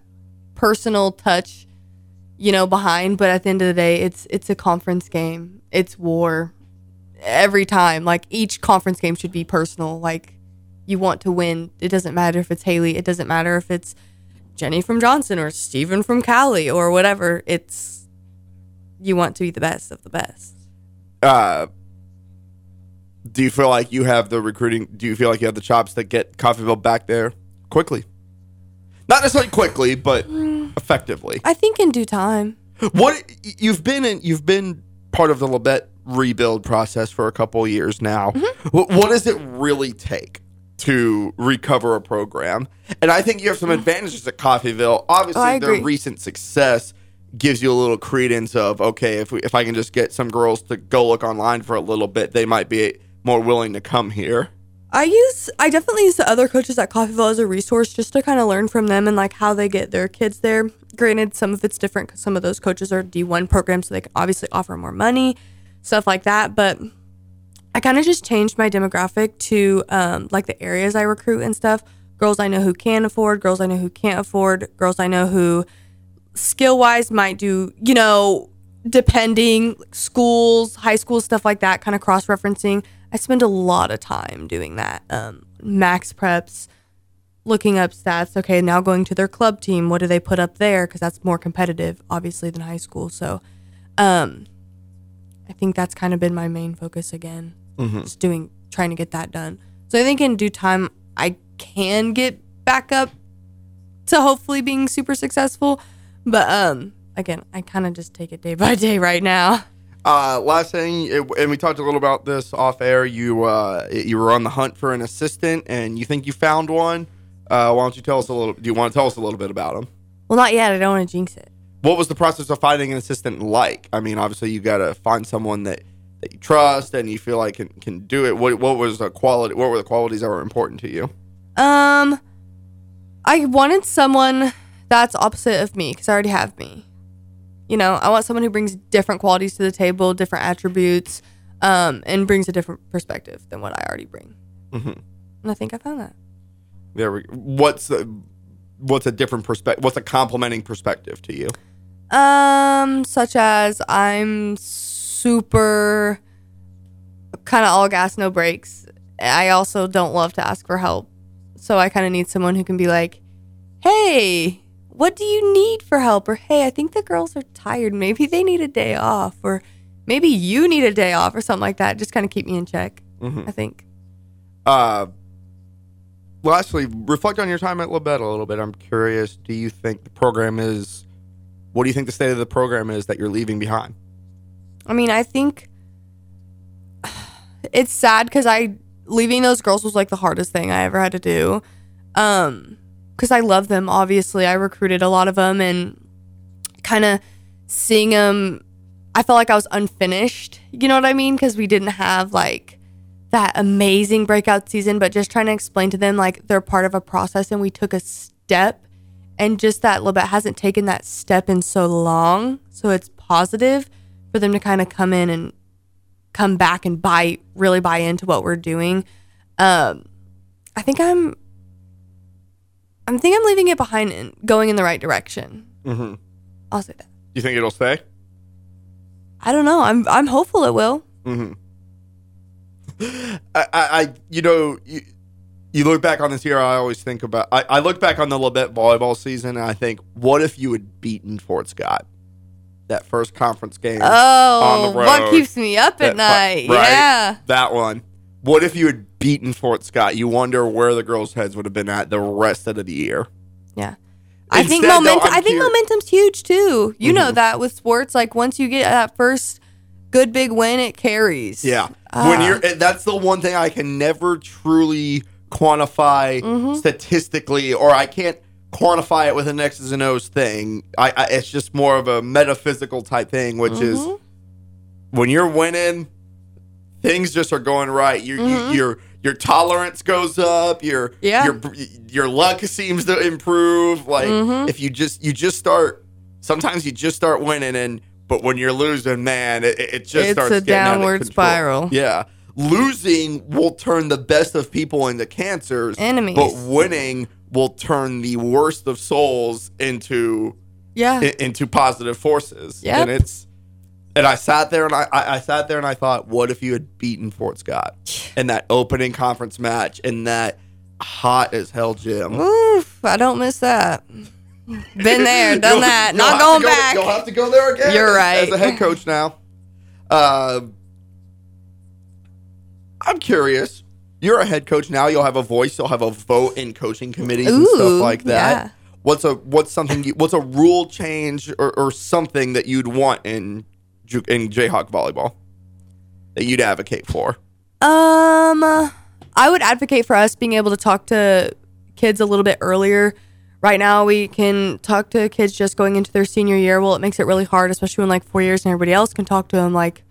personal 0.54 1.12
touch, 1.12 1.66
you 2.38 2.52
know, 2.52 2.68
behind. 2.68 3.18
But 3.18 3.32
at 3.32 3.42
the 3.42 3.50
end 3.50 3.64
of 3.64 3.68
the 3.68 3.74
day, 3.74 4.02
it's 4.02 4.28
it's 4.30 4.48
a 4.52 4.54
conference 4.54 5.10
game. 5.10 5.64
It's 5.72 5.98
war 5.98 6.54
every 7.20 7.66
time. 7.66 8.06
Like 8.06 8.26
each 8.30 8.62
conference 8.62 9.00
game 9.00 9.16
should 9.16 9.32
be 9.32 9.44
personal. 9.44 10.00
Like 10.00 10.36
you 10.86 11.00
want 11.00 11.20
to 11.22 11.32
win. 11.32 11.72
It 11.80 11.90
doesn't 11.90 12.14
matter 12.14 12.38
if 12.38 12.52
it's 12.52 12.62
Haley. 12.62 12.96
It 12.96 13.06
doesn't 13.06 13.28
matter 13.28 13.58
if 13.58 13.72
it's 13.72 13.96
Jenny 14.56 14.84
from 14.84 15.00
Johnson 15.00 15.40
or 15.40 15.50
Stephen 15.50 16.04
from 16.04 16.22
Cali 16.22 16.70
or 16.70 16.92
whatever. 16.92 17.42
It's 17.48 18.08
you 19.02 19.16
want 19.16 19.36
to 19.38 19.44
be 19.46 19.50
the 19.50 19.62
best 19.62 19.92
of 19.92 20.04
the 20.04 20.12
best. 20.12 20.63
Uh, 21.24 21.68
do 23.32 23.42
you 23.44 23.50
feel 23.50 23.70
like 23.70 23.92
you 23.92 24.04
have 24.04 24.30
the 24.30 24.42
recruiting? 24.42 24.88
Do 24.96 25.06
you 25.06 25.16
feel 25.16 25.30
like 25.30 25.42
you 25.42 25.48
have 25.48 25.56
the 25.56 25.62
chops 25.62 25.94
that 25.94 26.06
get 26.06 26.38
Coffeyville 26.38 26.82
back 26.82 27.08
there 27.08 27.34
quickly? 27.70 28.04
Not 29.08 29.22
necessarily 29.22 29.50
quickly, 29.50 29.96
but 29.96 30.26
effectively. 30.78 31.40
I 31.44 31.54
think 31.54 31.80
in 31.80 31.92
due 31.92 32.06
time. 32.06 32.58
What 32.92 33.24
you've 33.44 33.84
been 33.84 34.06
in, 34.06 34.20
you've 34.22 34.46
been 34.46 34.84
part 35.12 35.32
of 35.32 35.40
the 35.40 35.48
Labette 35.48 35.88
rebuild 36.06 36.64
process 36.64 37.10
for 37.12 37.28
a 37.28 37.32
couple 37.32 37.64
of 37.64 37.70
years 37.70 38.02
now. 38.02 38.32
Mm-hmm. 38.32 38.70
What, 38.70 38.90
what 38.90 39.10
does 39.10 39.26
it 39.26 39.38
really 39.40 39.94
take 39.94 40.42
to 40.78 41.34
recover 41.38 41.96
a 41.96 42.02
program? 42.02 42.68
And 43.02 43.10
I 43.10 43.22
think 43.22 43.42
you 43.42 43.50
have 43.50 43.58
some 43.58 43.70
advantages 43.70 44.28
at 44.28 44.38
Coffeyville. 44.38 45.06
Obviously, 45.08 45.42
Mm. 45.42 45.56
Oh, 45.56 45.60
their 45.60 45.82
recent 45.82 46.20
success 46.20 46.94
gives 47.38 47.64
you 47.64 47.72
a 47.72 47.74
little 47.74 47.98
credence 47.98 48.56
of 48.56 48.82
okay, 48.82 49.18
if 49.18 49.32
we, 49.32 49.40
if 49.42 49.56
I 49.56 49.64
can 49.64 49.76
just 49.76 49.94
get 49.94 50.12
some 50.12 50.30
girls 50.30 50.62
to 50.64 50.78
go 50.78 51.08
look 51.08 51.24
online 51.24 51.62
for 51.62 51.76
a 51.76 51.82
little 51.82 52.08
bit, 52.08 52.32
they 52.32 52.46
might 52.46 52.70
be 52.70 52.98
more 53.24 53.40
willing 53.40 53.74
to 53.74 53.82
come 53.82 54.12
here. 54.12 54.50
I 54.92 55.06
use 55.06 55.50
I 55.58 55.72
definitely 55.72 56.04
use 56.04 56.18
the 56.18 56.30
other 56.30 56.48
coaches 56.48 56.78
at 56.78 56.92
Coffeyville 56.92 57.32
as 57.32 57.40
a 57.40 57.48
resource 57.48 57.94
just 57.94 58.14
to 58.14 58.22
kind 58.22 58.40
of 58.40 58.48
learn 58.48 58.68
from 58.68 58.88
them 58.88 59.08
and 59.08 59.18
like 59.18 59.34
how 59.34 59.54
they 59.56 59.68
get 59.68 59.90
their 59.90 60.08
kids 60.08 60.42
there. 60.42 60.70
Granted, 60.96 61.34
some 61.34 61.52
of 61.52 61.64
it's 61.64 61.80
different 61.80 62.10
because 62.10 62.22
some 62.22 62.38
of 62.38 62.44
those 62.44 62.60
coaches 62.60 62.92
are 62.92 63.02
D1 63.02 63.50
programs, 63.50 63.88
so 63.88 63.96
they 63.96 64.02
can 64.02 64.12
obviously 64.16 64.48
offer 64.52 64.78
more 64.78 64.92
money, 64.92 65.36
stuff 65.82 66.06
like 66.06 66.24
that. 66.24 66.54
But 66.54 66.80
I 67.74 67.80
kind 67.80 67.98
of 67.98 68.06
just 68.06 68.24
changed 68.24 68.60
my 68.60 68.70
demographic 68.70 69.40
to 69.40 69.84
um, 69.90 70.28
like 70.30 70.46
the 70.46 70.62
areas 70.62 70.96
I 70.96 71.02
recruit 71.02 71.42
and 71.42 71.56
stuff. 71.56 71.84
Girls 72.20 72.40
I 72.40 72.48
know 72.48 72.62
who 72.62 72.74
can 72.74 73.04
afford, 73.04 73.42
girls 73.42 73.60
I 73.60 73.66
know 73.66 73.78
who 73.78 73.90
can't 73.90 74.20
afford, 74.20 74.70
girls 74.78 75.00
I 75.00 75.08
know 75.08 75.26
who 75.26 75.66
skill 76.34 76.78
wise 76.78 77.12
might 77.12 77.38
do, 77.38 77.74
you 77.82 77.94
know, 77.94 78.50
depending 78.88 79.76
schools, 79.92 80.76
high 80.76 80.96
school 80.96 81.22
stuff 81.22 81.46
like 81.46 81.60
that, 81.62 81.82
kind 81.82 81.96
of 81.96 82.02
cross 82.02 82.28
referencing. 82.28 82.84
I 83.12 83.18
spend 83.18 83.42
a 83.42 83.48
lot 83.48 83.92
of 83.92 84.00
time 84.00 84.48
doing 84.48 84.76
that. 84.76 85.04
Um, 85.10 85.46
MaxPreps, 85.62 86.68
looking 87.46 87.78
up 87.78 87.92
stats. 87.92 88.36
Okay, 88.36 88.62
now 88.62 88.82
going 88.82 89.06
to 89.06 89.16
their 89.16 89.28
club 89.28 89.62
team. 89.62 89.90
What 89.90 90.00
do 90.00 90.08
they 90.08 90.20
put 90.20 90.40
up 90.40 90.58
there? 90.58 90.88
Because 90.88 91.00
that's 91.00 91.24
more 91.24 91.38
competitive, 91.38 92.02
obviously, 92.10 92.50
than 92.50 92.64
high 92.64 92.78
school. 92.78 93.10
So, 93.10 93.42
um, 93.98 94.46
I 95.48 95.54
think 95.54 95.76
that's 95.76 95.94
kind 95.94 96.14
of 96.14 96.20
been 96.20 96.34
my 96.34 96.48
main 96.48 96.74
focus 96.74 97.14
again. 97.14 97.54
Just 98.02 98.20
doing, 98.20 98.50
trying 98.72 98.90
to 98.90 98.96
get 98.96 99.12
that 99.12 99.32
done. 99.32 99.60
So 99.90 100.00
I 100.00 100.04
think 100.04 100.20
in 100.22 100.36
due 100.36 100.50
time, 100.50 100.90
I 101.16 101.36
can 101.58 102.14
get 102.14 102.40
back 102.66 102.92
up 102.92 103.12
to 104.08 104.22
hopefully 104.22 104.62
being 104.62 104.88
super 104.88 105.16
successful. 105.16 105.80
But 106.26 106.50
um, 106.50 106.94
again, 107.18 107.44
I 107.54 107.62
kind 107.62 107.86
of 107.86 107.94
just 107.94 108.14
take 108.14 108.32
it 108.32 108.42
day 108.42 108.56
by 108.56 108.76
day 108.76 108.98
right 109.00 109.22
now. 109.24 109.64
Uh, 110.06 110.40
last 110.42 110.72
thing, 110.72 111.08
it- 111.08 111.30
and 111.38 111.50
we 111.50 111.58
talked 111.58 111.80
a 111.80 111.84
little 111.84 111.98
about 111.98 112.26
this 112.26 112.54
off 112.54 112.82
air. 112.82 113.06
You 113.06 113.44
uh, 113.44 113.88
you 113.92 114.18
were 114.18 114.32
on 114.32 114.44
the 114.44 114.50
hunt 114.50 114.78
for 114.78 114.94
an 114.94 115.02
assistant, 115.02 115.64
and 115.68 115.98
you 115.98 116.06
think 116.06 116.26
you 116.26 116.34
found 116.34 116.70
one. 116.70 117.08
Uh, 117.50 117.74
why 117.74 117.84
don't 117.84 117.96
you 117.96 118.02
tell 118.02 118.20
us 118.20 118.30
a 118.30 118.34
little? 118.34 118.54
Do 118.54 118.62
you 118.68 118.74
want 118.74 118.92
to 118.94 118.98
tell 118.98 119.08
us 119.08 119.16
a 119.16 119.22
little 119.22 119.40
bit 119.40 119.52
about 119.52 119.76
him? 119.78 119.88
Well, 120.28 120.38
not 120.38 120.54
yet. 120.54 120.72
I 120.74 120.78
don't 120.80 120.98
want 120.98 121.08
to 121.08 121.12
jinx 121.12 121.36
it. 121.38 121.50
What 121.82 121.98
was 121.98 122.08
the 122.08 122.16
process 122.16 122.50
of 122.50 122.60
finding 122.60 122.92
an 122.94 122.98
assistant 122.98 123.42
like? 123.42 123.90
I 123.92 124.00
mean, 124.00 124.18
obviously 124.18 124.50
you 124.52 124.62
got 124.62 124.78
to 124.78 124.94
find 124.94 125.28
someone 125.28 125.64
that, 125.64 125.82
that 126.22 126.32
you 126.32 126.40
trust 126.40 126.94
and 126.94 127.10
you 127.10 127.20
feel 127.20 127.38
like 127.38 127.56
can, 127.58 127.68
can 127.82 128.00
do 128.08 128.26
it. 128.26 128.38
What 128.38 128.60
what 128.60 128.78
was 128.78 128.98
the 129.00 129.10
quality? 129.10 129.54
What 129.56 129.70
were 129.70 129.78
the 129.78 129.84
qualities 129.84 130.22
that 130.22 130.30
were 130.30 130.42
important 130.42 130.80
to 130.82 130.90
you? 130.90 131.04
Um, 131.58 132.20
I 133.26 133.46
wanted 133.46 133.86
someone 133.86 134.54
that's 134.94 135.16
opposite 135.16 135.62
of 135.62 135.76
me 135.76 135.92
because 135.92 136.08
I 136.08 136.14
already 136.14 136.30
have 136.30 136.58
me. 136.60 136.86
You 137.68 137.78
know, 137.78 137.96
I 137.96 138.10
want 138.10 138.26
someone 138.26 138.44
who 138.44 138.50
brings 138.52 138.76
different 138.76 139.22
qualities 139.22 139.56
to 139.58 139.64
the 139.64 139.72
table, 139.72 140.14
different 140.14 140.46
attributes, 140.46 141.24
um, 141.64 142.04
and 142.06 142.28
brings 142.28 142.48
a 142.48 142.52
different 142.52 142.88
perspective 142.92 143.42
than 143.50 143.60
what 143.60 143.74
I 143.74 143.86
already 143.88 144.06
bring. 144.06 144.36
Mm-hmm. 144.72 144.90
And 144.90 145.52
I 145.52 145.56
think 145.56 145.74
I 145.74 145.80
found 145.80 146.00
that. 146.00 146.16
There 146.94 147.12
we. 147.12 147.24
What's 147.30 147.88
the 147.88 148.08
what's 148.78 149.08
a 149.08 149.12
different 149.12 149.46
perspective? 149.46 149.84
What's 149.84 149.98
a 149.98 150.02
complementing 150.02 150.62
perspective 150.62 151.22
to 151.24 151.34
you? 151.34 151.48
Um, 152.16 153.04
such 153.04 153.36
as 153.36 153.82
I'm 153.90 154.58
super 154.58 156.20
kind 157.46 157.66
of 157.66 157.72
all 157.72 157.90
gas, 157.90 158.18
no 158.18 158.30
brakes. 158.30 158.86
I 159.20 159.50
also 159.50 159.88
don't 159.88 160.14
love 160.14 160.34
to 160.34 160.48
ask 160.48 160.68
for 160.68 160.78
help. 160.78 161.10
So 161.56 161.80
I 161.80 161.90
kind 161.90 162.06
of 162.06 162.12
need 162.12 162.28
someone 162.28 162.56
who 162.56 162.64
can 162.64 162.78
be 162.78 162.88
like, 162.88 163.22
hey, 163.82 164.63
what 164.96 165.16
do 165.16 165.24
you 165.24 165.54
need 165.54 165.82
for 165.84 166.00
help? 166.00 166.28
Or 166.28 166.36
hey, 166.36 166.66
I 166.66 166.70
think 166.70 166.94
the 166.94 167.02
girls 167.02 167.36
are 167.36 167.42
tired. 167.54 167.94
Maybe 167.94 168.26
they 168.26 168.44
need 168.44 168.62
a 168.62 168.68
day 168.68 168.96
off. 168.96 169.36
Or 169.44 169.62
maybe 170.06 170.28
you 170.28 170.68
need 170.68 170.84
a 170.84 170.94
day 170.94 171.14
off 171.14 171.36
or 171.36 171.42
something 171.42 171.62
like 171.62 171.78
that. 171.78 171.98
Just 171.98 172.12
kind 172.12 172.24
of 172.26 172.30
keep 172.30 172.46
me 172.46 172.58
in 172.58 172.66
check, 172.66 173.02
Mhm. 173.22 173.48
I 173.48 173.52
think. 173.52 173.86
Uh, 174.66 175.08
lastly, 176.44 176.86
reflect 176.90 177.40
on 177.40 177.50
your 177.50 177.58
time 177.58 177.82
at 177.82 177.90
Labette 177.90 178.20
a 178.22 178.26
little 178.26 178.46
bit. 178.46 178.60
I'm 178.60 178.74
curious. 178.74 179.36
Do 179.38 179.54
you 179.54 179.70
think 179.70 180.04
the 180.04 180.10
program 180.10 180.60
is? 180.60 181.06
What 181.74 181.84
do 181.84 181.90
you 181.90 181.94
think 181.94 182.06
the 182.06 182.12
state 182.12 182.32
of 182.32 182.38
the 182.38 182.46
program 182.46 182.90
is 182.90 183.08
that 183.08 183.18
you're 183.18 183.30
leaving 183.30 183.60
behind? 183.60 183.96
I 184.86 184.94
mean, 184.94 185.10
I 185.10 185.24
think 185.24 185.70
it's 187.74 187.92
sad 187.92 188.28
because 188.28 188.46
I 188.46 188.76
leaving 189.06 189.42
those 189.42 189.62
girls 189.62 189.84
was 189.84 189.96
like 189.96 190.10
the 190.10 190.16
hardest 190.18 190.52
thing 190.52 190.72
I 190.72 190.84
ever 190.84 191.00
had 191.00 191.12
to 191.14 191.20
do. 191.20 191.62
Um, 192.16 192.78
because 193.16 193.32
I 193.32 193.40
love 193.40 193.68
them. 193.68 193.90
Obviously, 193.90 194.46
I 194.46 194.54
recruited 194.54 195.02
a 195.02 195.10
lot 195.10 195.28
of 195.28 195.36
them, 195.36 195.62
and 195.62 196.00
kind 196.84 197.06
of 197.06 197.20
seeing 197.68 198.12
them, 198.12 198.64
I 199.16 199.24
felt 199.24 199.36
like 199.36 199.50
I 199.50 199.56
was 199.56 199.68
unfinished. 199.72 200.60
You 200.72 200.88
know 200.88 200.96
what 200.96 201.06
I 201.06 201.14
mean? 201.14 201.36
Because 201.36 201.56
we 201.58 201.68
didn't 201.68 201.90
have 201.90 202.34
like 202.34 202.80
that 203.32 203.52
amazing 203.56 204.26
breakout 204.26 204.70
season, 204.70 205.00
but 205.00 205.12
just 205.12 205.32
trying 205.32 205.48
to 205.48 205.52
explain 205.52 205.90
to 205.90 205.98
them 205.98 206.18
like 206.18 206.48
they're 206.48 206.62
part 206.62 206.86
of 206.86 206.94
a 206.94 207.02
process, 207.02 207.52
and 207.52 207.62
we 207.62 207.70
took 207.70 207.94
a 207.94 208.00
step, 208.00 208.86
and 209.38 209.60
just 209.60 209.82
that 209.82 210.02
Labette 210.02 210.28
hasn't 210.28 210.58
taken 210.58 210.86
that 210.86 211.06
step 211.06 211.50
in 211.50 211.62
so 211.62 211.86
long, 211.88 212.60
so 212.70 212.90
it's 212.90 213.10
positive 213.18 213.90
for 214.32 214.40
them 214.40 214.52
to 214.52 214.60
kind 214.60 214.82
of 214.82 214.90
come 214.90 215.14
in 215.14 215.30
and 215.30 215.54
come 216.34 216.58
back 216.58 216.86
and 216.86 217.02
buy 217.02 217.38
really 217.56 217.80
buy 217.80 218.00
into 218.00 218.26
what 218.26 218.44
we're 218.44 218.56
doing. 218.56 219.06
Um, 219.60 220.06
I 220.76 220.82
think 220.82 221.00
I'm 221.00 221.36
I 223.08 223.18
think 223.18 223.36
I'm 223.38 223.46
leaving 223.46 223.68
it 223.68 223.78
behind 223.78 224.12
and 224.12 224.36
going 224.46 224.70
in 224.70 224.76
the 224.76 224.84
right 224.84 225.00
direction. 225.00 225.68
Mm-hmm. 225.84 226.16
I'll 226.72 226.82
say 226.82 226.94
that. 226.98 227.08
You 227.36 227.42
think 227.42 227.58
it'll 227.58 227.72
stay? 227.72 228.00
I 229.42 229.52
don't 229.52 229.66
know. 229.66 229.82
I'm 229.82 230.08
I'm 230.08 230.28
hopeful 230.28 230.64
it 230.64 230.74
will. 230.74 231.04
Mm-hmm. 231.26 231.54
I, 233.02 233.40
I, 233.56 233.68
I, 233.74 234.14
you 234.30 234.42
know, 234.42 234.78
you, 234.86 235.02
you 235.74 235.84
look 235.84 236.02
back 236.02 236.22
on 236.22 236.32
this 236.32 236.46
year. 236.46 236.60
I 236.60 236.76
always 236.76 237.04
think 237.04 237.24
about. 237.24 237.50
I, 237.52 237.66
I 237.70 237.80
look 237.80 238.00
back 238.00 238.20
on 238.20 238.30
the 238.30 238.38
Labette 238.38 238.74
volleyball 238.74 239.18
season, 239.18 239.58
and 239.58 239.66
I 239.66 239.74
think, 239.74 240.00
what 240.14 240.42
if 240.42 240.58
you 240.58 240.72
had 240.72 241.02
beaten 241.02 241.40
Fort 241.40 241.68
Scott 241.68 242.06
that 242.88 243.06
first 243.06 243.34
conference 243.34 243.78
game? 243.78 244.00
Oh, 244.02 244.92
the 244.92 244.98
what 244.98 245.32
keeps 245.32 245.58
me 245.58 245.78
up 245.78 246.02
at 246.02 246.16
night? 246.16 246.70
right? 246.70 246.90
Yeah. 246.90 247.38
that 247.48 247.74
one. 247.74 248.04
What 248.42 248.64
if 248.64 248.76
you 248.76 248.88
had 248.88 249.13
beaten 249.24 249.54
Fort 249.54 249.84
Scott? 249.84 250.16
You 250.18 250.28
wonder 250.28 250.68
where 250.68 250.94
the 250.94 251.02
girls' 251.04 251.34
heads 251.34 251.56
would 251.56 251.66
have 251.66 251.74
been 251.74 251.88
at 251.90 252.10
the 252.10 252.20
rest 252.20 252.68
of 252.68 252.76
the 252.76 252.92
year. 252.92 253.28
Yeah. 253.76 253.96
I 254.52 254.64
think 254.64 254.84
Instead, 254.84 254.90
though, 255.00 255.02
momentum. 255.04 255.28
I'm 255.32 255.34
I 255.34 255.42
think 255.42 255.58
momentum's 255.58 256.10
huge 256.10 256.44
too. 256.44 256.94
You 257.00 257.14
know 257.14 257.32
Mhm. 257.32 257.36
that 257.36 257.60
with 257.60 257.74
sports, 257.74 258.14
like 258.14 258.36
once 258.36 258.60
you 258.60 258.68
get 258.68 258.84
that 258.90 259.16
first 259.16 259.60
good 260.12 260.32
big 260.32 260.52
win, 260.52 260.80
it 260.80 260.96
carries. 260.98 261.64
Yeah. 261.66 261.88
Ah. 262.12 262.30
When 262.30 262.42
you're 262.42 262.60
that's 262.76 263.04
the 263.06 263.16
one 263.16 263.42
thing 263.42 263.56
I 263.56 263.70
can 263.70 263.98
never 263.98 264.38
truly 264.38 265.24
quantify 265.50 266.42
Mm-hmm. 266.42 266.76
statistically 266.76 267.74
or 267.74 267.90
I 267.92 268.06
can't 268.06 268.38
quantify 268.72 269.28
it 269.28 269.36
with 269.36 269.48
an 269.48 269.60
X's 269.60 269.92
and 269.92 270.04
O's 270.04 270.28
thing. 270.28 270.84
I, 270.98 271.14
I 271.16 271.26
it's 271.32 271.50
just 271.50 271.74
more 271.74 271.96
of 271.98 272.08
a 272.08 272.22
metaphysical 272.22 273.02
type 273.02 273.32
thing, 273.32 273.58
which 273.58 273.80
is 273.80 273.98
Mhm. 274.00 274.20
when 275.12 275.30
you're 275.30 275.48
winning, 275.48 276.08
things 277.02 277.32
just 277.34 277.52
are 277.54 277.60
going 277.60 277.90
right. 277.90 278.22
Your 278.22 278.38
Mhm. 278.40 278.70
you, 278.72 278.76
your 278.76 278.98
your 279.24 279.34
tolerance 279.34 280.02
goes 280.02 280.38
up. 280.38 280.84
Your 280.84 281.14
Yeah. 281.22 281.46
your 281.46 281.60
your 282.10 282.28
luck 282.28 282.60
seems 282.62 283.06
to 283.06 283.18
improve. 283.20 284.08
Like 284.08 284.28
Mhm. 284.28 284.70
if 284.70 284.80
you 284.80 284.90
just 284.90 285.24
you 285.24 285.34
just 285.34 285.58
start. 285.58 286.06
Sometimes 286.42 286.86
you 286.86 286.92
just 286.92 287.16
start 287.16 287.42
winning, 287.42 287.76
and 287.76 288.02
but 288.28 288.44
when 288.44 288.58
you're 288.58 288.74
losing, 288.74 289.24
man, 289.24 289.64
it, 289.64 289.80
it 289.80 290.00
just 290.06 290.16
It's 290.30 290.32
starts 290.34 290.56
a 290.56 290.60
getting 290.62 290.74
out 290.76 290.88
of 290.96 291.02
downward 291.02 291.26
spiral. 291.26 291.90
Yeah, 291.92 292.24
losing 292.56 293.48
will 293.50 293.72
turn 293.72 294.10
the 294.10 294.18
best 294.18 294.56
of 294.56 294.72
people 294.72 295.08
into 295.08 295.26
cancers. 295.26 295.96
Enemies. 295.98 296.36
but 296.36 296.54
winning 296.68 297.28
will 297.52 297.70
turn 297.70 298.22
the 298.22 298.36
worst 298.38 298.88
of 298.88 298.98
souls 299.00 299.72
into 299.80 300.56
Yeah. 300.96 301.20
i- 301.22 301.36
into 301.40 301.68
positive 301.68 302.18
forces. 302.18 302.82
Yep. 302.84 302.98
And 302.98 303.12
it's 303.12 303.48
and 304.16 304.28
I 304.28 304.36
sat 304.36 304.70
there 304.70 304.86
and 304.86 304.94
I, 304.94 305.08
I 305.12 305.36
I 305.36 305.40
sat 305.40 305.68
there 305.68 305.78
and 305.78 305.88
I 305.88 305.94
thought, 305.94 306.28
what 306.28 306.52
if 306.52 306.62
you 306.62 306.74
had 306.74 306.98
beaten 306.98 307.32
Fort 307.32 307.58
Scott 307.60 307.96
in 308.38 308.48
that 308.48 308.66
opening 308.70 309.12
conference 309.12 309.60
match 309.60 310.00
in 310.00 310.24
that 310.26 310.58
hot 311.02 311.54
as 311.54 311.72
hell 311.72 311.94
gym? 311.94 312.40
Oof, 312.40 313.00
I 313.04 313.18
don't 313.18 313.40
miss 313.40 313.60
that. 313.60 314.08
Been 314.08 314.24
there, 314.96 315.60
done 315.60 315.82
that. 315.82 316.16
Not 316.16 316.40
going 316.40 316.62
go- 316.62 316.68
back. 316.68 316.94
You'll 316.96 317.06
have 317.08 317.26
to 317.26 317.32
go 317.32 317.50
there 317.52 317.74
again. 317.74 317.94
You're 317.94 318.14
right. 318.16 318.44
As 318.48 318.52
a 318.52 318.58
head 318.58 318.78
coach 318.78 319.06
now. 319.06 319.36
Uh, 320.10 320.62
I'm 323.02 323.20
curious. 323.20 323.84
You're 324.22 324.40
a 324.40 324.46
head 324.46 324.66
coach 324.66 324.90
now. 324.90 325.08
You'll 325.08 325.24
have 325.26 325.36
a 325.36 325.42
voice. 325.44 325.78
You'll 325.78 325.90
have 325.90 326.02
a 326.02 326.12
vote 326.12 326.58
in 326.58 326.74
coaching 326.74 327.12
committees 327.12 327.48
and 327.52 327.68
stuff 327.68 328.02
like 328.02 328.24
that. 328.24 328.66
yeah. 328.66 328.70
what's 329.02 329.26
a 329.26 329.34
what's 329.36 329.72
something 329.72 330.04
you, 330.06 330.14
what's 330.16 330.34
a 330.34 330.40
rule 330.40 330.86
change 330.86 331.52
or, 331.60 331.78
or 331.78 331.92
something 331.92 332.54
that 332.54 332.66
you'd 332.66 332.88
want 332.88 333.20
in 333.26 333.66
in 334.30 334.48
Jayhawk 334.50 334.90
volleyball 334.90 335.34
that 336.36 336.46
you'd 336.46 336.62
advocate 336.62 337.06
for? 337.08 337.38
Um, 337.84 338.64
I 339.36 339.50
would 339.50 339.62
advocate 339.62 340.06
for 340.06 340.16
us 340.16 340.36
being 340.36 340.54
able 340.54 340.72
to 340.72 340.78
talk 340.78 341.08
to 341.08 341.54
kids 341.96 342.20
a 342.22 342.26
little 342.26 342.44
bit 342.44 342.58
earlier. 342.62 343.14
Right 343.62 343.80
now, 343.80 344.06
we 344.06 344.28
can 344.28 344.80
talk 344.80 345.10
to 345.12 345.30
kids 345.30 345.54
just 345.54 345.78
going 345.78 345.96
into 345.96 346.12
their 346.12 346.26
senior 346.26 346.56
year. 346.58 346.82
Well, 346.82 346.96
it 346.96 347.00
makes 347.00 347.20
it 347.20 347.26
really 347.26 347.46
hard, 347.46 347.72
especially 347.72 348.02
when 348.04 348.10
like 348.10 348.24
four 348.24 348.42
years 348.42 348.66
and 348.66 348.72
everybody 348.72 348.94
else 348.94 349.14
can 349.14 349.26
talk 349.26 349.48
to 349.50 349.56
them 349.56 349.74
like 349.74 350.04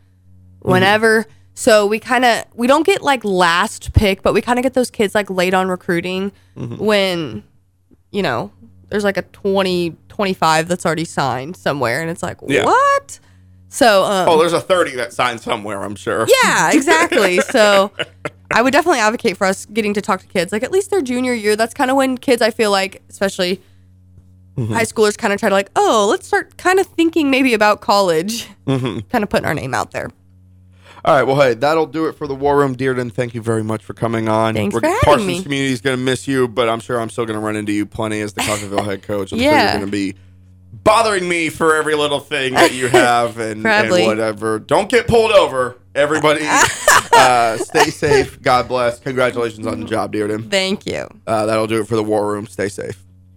whenever. 0.61 1.27
So 1.55 1.87
we 1.87 1.99
kind 1.99 2.25
of 2.25 2.45
we 2.55 2.67
don't 2.67 2.87
get 2.87 3.03
like 3.03 3.25
last 3.25 3.93
pick, 3.93 4.23
but 4.23 4.33
we 4.33 4.41
kind 4.41 4.59
of 4.59 4.63
get 4.63 4.73
those 4.75 4.91
kids 4.91 5.15
like 5.15 5.29
late 5.29 5.53
on 5.55 5.69
recruiting 5.69 6.33
when 6.57 7.43
you 8.11 8.23
know 8.23 8.53
there's 8.89 9.05
like 9.05 9.17
a 9.19 9.23
20 9.23 9.97
25 10.09 10.69
that's 10.69 10.85
already 10.87 11.05
signed 11.05 11.57
somewhere 11.57 12.01
and 12.03 12.11
it's 12.11 12.23
like 12.23 12.39
Yeah. 12.47 12.65
what? 12.65 13.21
So 13.75 14.05
um, 14.05 14.29
Oh, 14.29 14.39
there's 14.39 14.53
a 14.53 14.61
30 14.61 14.97
that 14.97 15.13
signed 15.15 15.41
somewhere, 15.41 15.83
I'm 15.83 15.95
sure. 15.97 16.27
yeah, 16.45 16.71
exactly. 16.75 17.41
so 17.41 17.91
I 18.51 18.61
would 18.61 18.73
definitely 18.73 19.01
advocate 19.01 19.39
for 19.39 19.47
us 19.47 19.65
getting 19.67 19.95
to 19.95 20.03
talk 20.03 20.21
to 20.21 20.27
kids, 20.27 20.53
like 20.53 20.63
at 20.63 20.71
least 20.71 20.91
their 20.91 21.01
junior 21.01 21.33
year. 21.33 21.57
That's 21.57 21.73
kind 21.73 21.91
of 21.91 21.97
when 21.97 22.19
kids, 22.19 22.43
I 22.43 22.51
feel 22.51 22.71
like, 22.71 23.03
especially 23.09 23.63
high 24.59 24.85
schoolers, 24.85 25.17
kind 25.17 25.33
of 25.33 25.41
try 25.41 25.49
to 25.49 25.55
like, 25.55 25.71
oh, 25.75 26.07
let's 26.11 26.27
start 26.27 26.59
kind 26.59 26.79
of 26.79 26.87
thinking 26.87 27.31
maybe 27.31 27.55
about 27.55 27.81
college, 27.81 28.47
kind 28.67 29.03
of 29.15 29.31
putting 29.31 29.47
our 29.47 29.55
name 29.55 29.73
out 29.73 29.93
there. 29.93 30.11
All 31.05 31.15
right, 31.17 31.23
well, 31.25 31.41
hey, 31.41 31.55
that'll 31.55 31.87
do 31.87 32.07
it 32.07 32.13
for 32.13 32.27
the 32.29 32.35
War 32.35 32.59
Room. 32.59 32.77
Deardin, 32.77 33.11
thank 33.11 33.35
you 33.35 33.41
very 33.43 33.65
much 33.65 33.83
for 33.83 33.95
coming 33.95 34.29
on. 34.29 34.55
Thanks 34.55 34.79
for 34.79 34.87
having 34.87 34.99
Parsons 35.03 35.27
me. 35.27 35.43
community 35.43 35.73
is 35.73 35.81
going 35.81 35.97
to 35.97 36.03
miss 36.05 36.29
you, 36.29 36.47
but 36.47 36.69
I'm 36.69 36.79
sure 36.79 37.01
I'm 37.01 37.09
still 37.11 37.25
going 37.27 37.39
to 37.41 37.45
run 37.45 37.57
into 37.57 37.73
you 37.73 37.87
plenty 37.87 38.21
as 38.21 38.35
the 38.35 38.43
Coffeyville 38.43 38.85
head 38.85 39.03
coach. 39.03 39.33
I'm 39.33 39.39
sure 39.39 39.51
Yeah. 39.51 39.63
you're 39.73 39.81
going 39.81 39.87
to 39.87 39.91
be 39.91 40.15
bothering 40.73 41.29
me 41.29 41.49
for 41.49 41.75
every 41.75 41.95
little 41.95 42.21
thing 42.21 42.55
that 42.55 42.73
you 42.73 42.89
have 42.89 43.39
and, 43.39 43.67
and 43.67 43.91
whatever. 43.91 44.59
Don't 44.59 44.89
get 44.89 45.07
pulled 45.07 45.33
over. 45.33 45.79
Everybody, 45.95 46.41
uh, 47.13 47.59
stay 47.59 47.91
safe. 47.91 48.41
God 48.41 48.67
bless. 48.67 48.99
Congratulations 48.99 49.67
on 49.67 49.81
the 49.81 49.87
job, 49.87 50.13
Deardin. 50.13 50.51
Thank 50.51 50.87
you. 50.87 51.07
Uh, 51.27 51.45
that'll 51.47 51.67
do 51.67 51.81
it 51.83 51.87
for 51.87 51.97
the 51.97 52.03
War 52.03 52.33
Room. 52.33 52.47
Stay 52.47 52.69
safe. 52.71 53.03